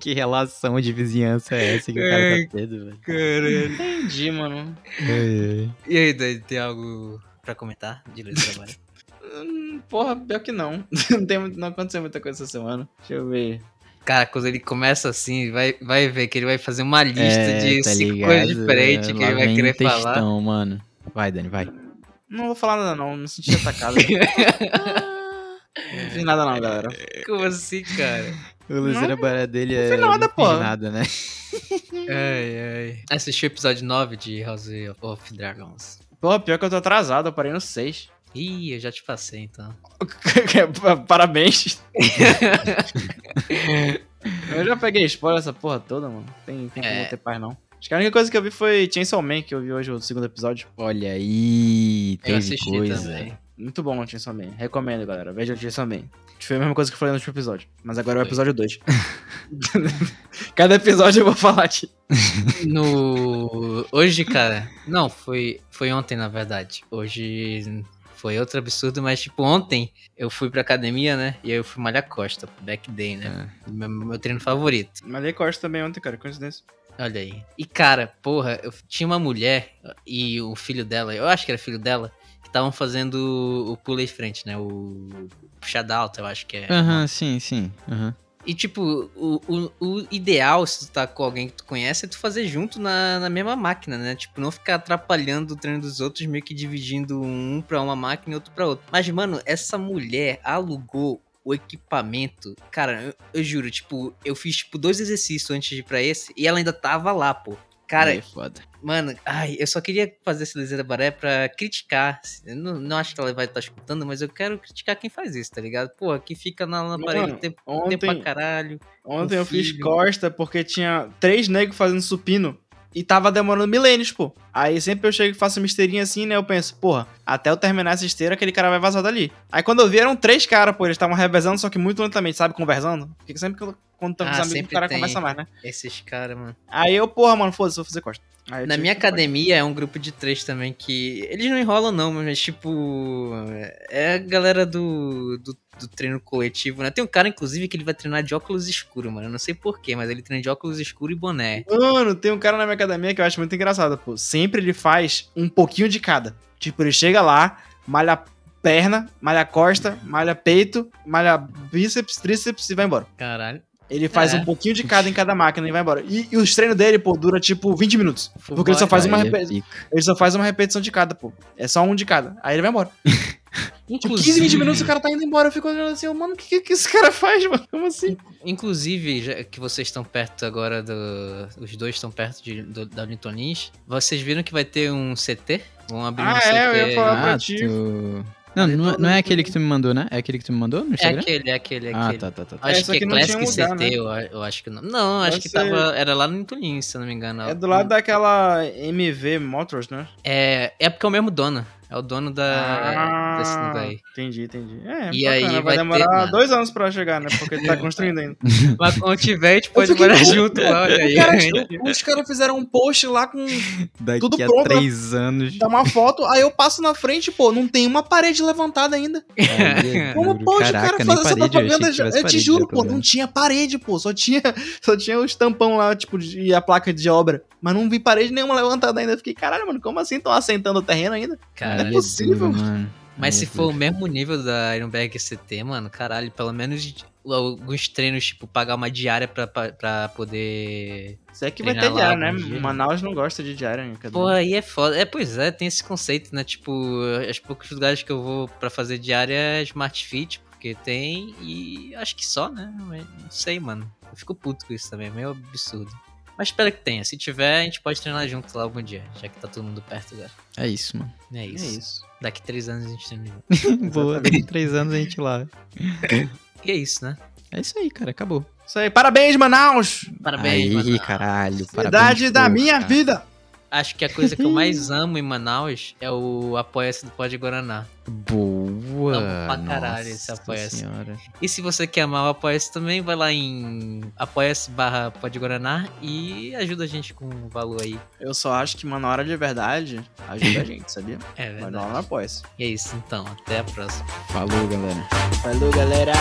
[0.00, 2.98] Que relação de vizinhança é essa que o cara tá tendo, velho?
[3.02, 3.74] Caralho.
[3.74, 4.76] Entendi, mano.
[5.88, 8.72] E aí, Dani, tem algo pra comentar de ler trabalho?
[9.88, 10.84] Porra, pior que não.
[11.10, 12.88] Não, tem, não aconteceu muita coisa essa semana.
[12.98, 13.60] Deixa eu ver.
[14.04, 17.58] Cara, quando ele começa assim, vai, vai ver que ele vai fazer uma lista É,
[17.60, 18.28] de tá cinco ligado?
[18.30, 19.94] coisas diferentes que Lá ele vai querer falar.
[20.14, 20.80] textão, mano.
[21.14, 21.68] Vai, Dani, vai.
[22.28, 23.16] Não vou falar nada, não.
[23.16, 23.94] Me senti atacado.
[25.92, 26.88] não fiz nada, não, galera.
[27.26, 28.34] Como assim, cara?
[28.68, 29.88] O Luzeira Baré dele é.
[29.90, 30.52] fiz nada, não fiz pô.
[30.54, 31.02] nada, né?
[32.08, 32.58] Ai,
[32.88, 32.98] ai.
[33.10, 34.68] Assistiu o episódio 9 de House
[35.00, 36.00] of Dragons.
[36.20, 37.28] Pô, pior que eu tô atrasado.
[37.28, 38.08] Eu parei no 6.
[38.34, 39.74] Ih, eu já te passei então.
[41.06, 41.82] Parabéns.
[44.56, 46.24] eu já peguei spoiler essa porra toda, mano.
[46.46, 46.96] Tem, tem É.
[46.98, 47.56] como ter paz, não.
[47.78, 49.90] Acho que a única coisa que eu vi foi Chainsaw Man, que eu vi hoje
[49.90, 50.68] o segundo episódio.
[50.76, 52.94] Olha aí, Eu teve assisti coisa.
[53.02, 53.36] também.
[53.58, 54.50] Muito bom o Chainsaw Man.
[54.56, 55.32] Recomendo, galera.
[55.32, 56.02] Vejam o Chainsaw Man.
[56.40, 57.68] Foi a mesma coisa que eu falei no último episódio.
[57.84, 58.28] Mas agora é o Foi.
[58.28, 58.78] episódio 2.
[60.56, 61.88] Cada episódio eu vou falar aqui.
[62.66, 63.86] No.
[63.92, 64.68] Hoje, cara.
[64.86, 66.82] Não, foi, foi ontem, na verdade.
[66.90, 67.84] Hoje
[68.22, 71.34] foi outro absurdo, mas tipo, ontem eu fui pra academia, né?
[71.42, 73.50] E aí eu fui malhar costa, back day, né?
[73.66, 75.00] Meu, meu treino favorito.
[75.04, 76.16] Mas dei corte também ontem, cara.
[76.16, 76.64] Coincidência.
[76.96, 77.42] Olha aí.
[77.58, 79.72] E cara, porra, eu tinha uma mulher
[80.06, 82.12] e o filho dela, eu acho que era filho dela,
[82.42, 84.56] que estavam fazendo o pulo em frente, né?
[84.56, 85.28] O
[85.60, 86.72] puxada alta, eu acho que é.
[86.72, 87.72] Aham, sim, sim.
[87.90, 88.14] Aham.
[88.44, 92.08] E, tipo, o, o, o ideal, se tu tá com alguém que tu conhece, é
[92.08, 94.14] tu fazer junto na, na mesma máquina, né?
[94.14, 98.32] Tipo, não ficar atrapalhando o treino dos outros, meio que dividindo um pra uma máquina
[98.32, 98.84] e outro pra outra.
[98.90, 102.54] Mas, mano, essa mulher alugou o equipamento.
[102.70, 106.32] Cara, eu, eu juro, tipo, eu fiz, tipo, dois exercícios antes de ir pra esse
[106.36, 107.56] e ela ainda tava lá, pô.
[107.86, 108.60] Cara, é foda.
[108.82, 112.20] Mano, ai, eu só queria fazer esse desenho da Baré pra criticar.
[112.46, 115.50] Não, não acho que ela vai estar escutando, mas eu quero criticar quem faz isso,
[115.52, 115.90] tá ligado?
[115.96, 118.80] Pô, que fica na, na Mano, parede tempo, tempo Ontem, pra caralho.
[119.04, 119.80] ontem o eu fiz filho.
[119.84, 122.58] costa porque tinha três negros fazendo supino
[122.94, 124.32] e tava demorando milênios, pô.
[124.52, 126.36] Aí sempre eu chego e faço uma esteirinha assim, né?
[126.36, 129.32] Eu penso, porra, até eu terminar essa esteira, aquele cara vai vazar dali.
[129.50, 132.36] Aí quando eu vi, eram três caras, pô, eles estavam revezando, só que muito lentamente,
[132.36, 132.54] sabe?
[132.54, 133.08] Conversando.
[133.18, 135.46] Porque sempre que eu, quando tô com Ah, os amigos, o cara conversa mais, né?
[135.64, 136.56] Esses caras, mano.
[136.68, 138.24] Aí eu, porra, mano, foda-se, vou fazer costa.
[138.66, 141.26] Na minha academia é um grupo de três também que.
[141.30, 143.30] Eles não enrolam, não, mas tipo.
[143.88, 146.90] É a galera do, do, do treino coletivo, né?
[146.90, 149.26] Tem um cara, inclusive, que ele vai treinar de óculos escuro, mano.
[149.26, 151.64] Eu não sei porquê, mas ele treina de óculos escuro e boné.
[151.68, 154.16] Mano, tem um cara na minha academia que eu acho muito engraçado, pô.
[154.16, 156.36] Sempre ele faz um pouquinho de cada.
[156.58, 158.22] Tipo, ele chega lá, malha
[158.62, 163.06] perna, malha costa, malha peito, malha bíceps, tríceps e vai embora.
[163.16, 163.62] Caralho.
[163.90, 164.38] Ele faz É.
[164.38, 166.02] um pouquinho de cada em cada máquina e vai embora.
[166.08, 168.30] E, e os treinos dele, pô, dura tipo 20 minutos.
[168.46, 169.62] Porque ele só faz uma é repetição.
[169.92, 171.32] Ele só faz uma repetição de cada, pô.
[171.56, 172.36] É só um de cada.
[172.42, 172.90] Aí ele vai embora.
[174.00, 175.48] Tipo, 15, 20 minutos o cara tá indo embora.
[175.48, 177.66] Eu fico olhando assim, mano, o que, que esse cara faz, mano?
[177.70, 178.16] Como assim?
[178.42, 180.94] Inclusive, já que vocês estão perto agora do.
[181.60, 185.60] Os dois estão perto de, do, da Unitonins, vocês viram que vai ter um CT?
[185.90, 186.48] Vão abrir Ah, um CT.
[186.48, 187.56] é, eu ia falar pra Ah, ti.
[187.58, 188.24] tu...
[188.54, 190.06] Não, não, é- não é aquele que tu me mandou, né?
[190.10, 191.20] É aquele que tu me mandou no É Instagram?
[191.20, 192.18] aquele, é aquele, é ah, aquele.
[192.18, 192.56] tá, tá, tá.
[192.56, 192.68] tá.
[192.68, 193.88] Acho É, que é Classic lugar, CT, né?
[193.90, 194.82] eu, eu acho que não.
[194.82, 195.96] Não, acho Deve que ser- tava.
[195.96, 197.42] Era lá no Unitonins, se eu não me engano.
[197.42, 200.06] É do lado daquela MV Motors, né?
[200.22, 201.66] É, é porque é o mesmo dono.
[201.92, 204.00] É o dono da, desse lugar aí.
[204.12, 204.80] Entendi, entendi.
[204.86, 207.28] É, E bacana, aí vai, vai demorar ter, dois anos pra chegar, né?
[207.38, 208.34] Porque ele tá construindo ainda.
[208.78, 211.14] Mas quando tiver, a gente pode morar junto lá, olha aí.
[211.14, 211.36] Cara,
[211.84, 213.44] os caras fizeram um post lá com
[214.00, 214.76] Daqui Tudo a pronto, né?
[214.76, 215.58] três anos.
[215.58, 219.22] dá uma foto, aí eu passo na frente, pô, não tem uma parede levantada ainda.
[219.36, 221.92] É Como pode Caraca, o cara fazer essa eu achei propaganda?
[221.92, 224.40] tivesse Eu te parede juro, já, pô, não tinha parede, pô, só tinha,
[224.80, 227.42] só tinha os tampão lá, tipo, de, e a placa de obra.
[227.60, 229.12] Mas não vi parede nenhuma levantada ainda.
[229.12, 230.16] Eu Fiquei, caralho, mano, como assim?
[230.16, 231.38] Estão assentando o terreno ainda?
[231.54, 232.36] Cara, é Aí possível.
[232.36, 232.90] duro, mano.
[233.16, 237.88] Mas se é for o mesmo nível da Ironberg CT, mano, caralho, pelo menos alguns
[237.88, 241.18] treinos, tipo, pagar uma diária pra, pra, pra poder.
[241.32, 242.32] Isso é que vai ter diária, né?
[242.34, 242.58] dia.
[242.60, 243.96] Manaus não gosta de diária, né?
[244.10, 244.96] Pô, aí é foda.
[244.96, 246.42] É, pois é, tem esse conceito, né?
[246.42, 246.72] Tipo,
[247.30, 251.94] os poucos lugares que eu vou pra fazer diária é Smart Fit, porque tem, e
[251.96, 252.72] acho que só, né?
[252.76, 253.90] Não sei, mano.
[254.10, 255.90] Eu fico puto com isso também, é meio absurdo.
[256.38, 257.04] Mas espero que tenha.
[257.04, 259.82] Se tiver, a gente pode treinar junto lá algum dia, já que tá todo mundo
[259.82, 260.30] perto agora.
[260.56, 261.12] É isso, mano.
[261.32, 261.78] É É isso.
[261.78, 262.02] isso.
[262.20, 263.90] Daqui três anos a gente treina junto.
[263.92, 265.46] Boa, daqui três anos a gente lá.
[266.64, 267.16] E é isso, né?
[267.50, 268.44] É isso aí, cara, acabou.
[268.66, 270.08] Isso aí, parabéns, Manaus!
[270.22, 270.98] Parabéns, aí, mano.
[271.00, 271.66] caralho.
[271.66, 272.52] Cidade da porra.
[272.54, 273.24] minha vida!
[273.70, 277.36] Acho que a coisa que eu mais amo em Manaus é o Apoia-se do Pode
[277.36, 277.86] Guaraná.
[278.06, 278.70] Boa.
[279.08, 280.76] Amo pra caralho esse Nossa Apoia-se.
[280.78, 281.16] Senhora.
[281.40, 285.88] E se você quer amar o Apoia-se também, vai lá em apoia-se barra Pode Guaraná
[286.00, 287.98] e ajuda a gente com o valor aí.
[288.20, 291.18] Eu só acho que, mano, na hora de verdade, ajuda a gente, sabia?
[291.36, 291.72] É Mas verdade.
[291.72, 292.42] não, não apoia-se.
[292.58, 294.06] E é isso então, até a próxima.
[294.28, 295.02] Falou, galera.
[295.42, 296.12] Falou, galera!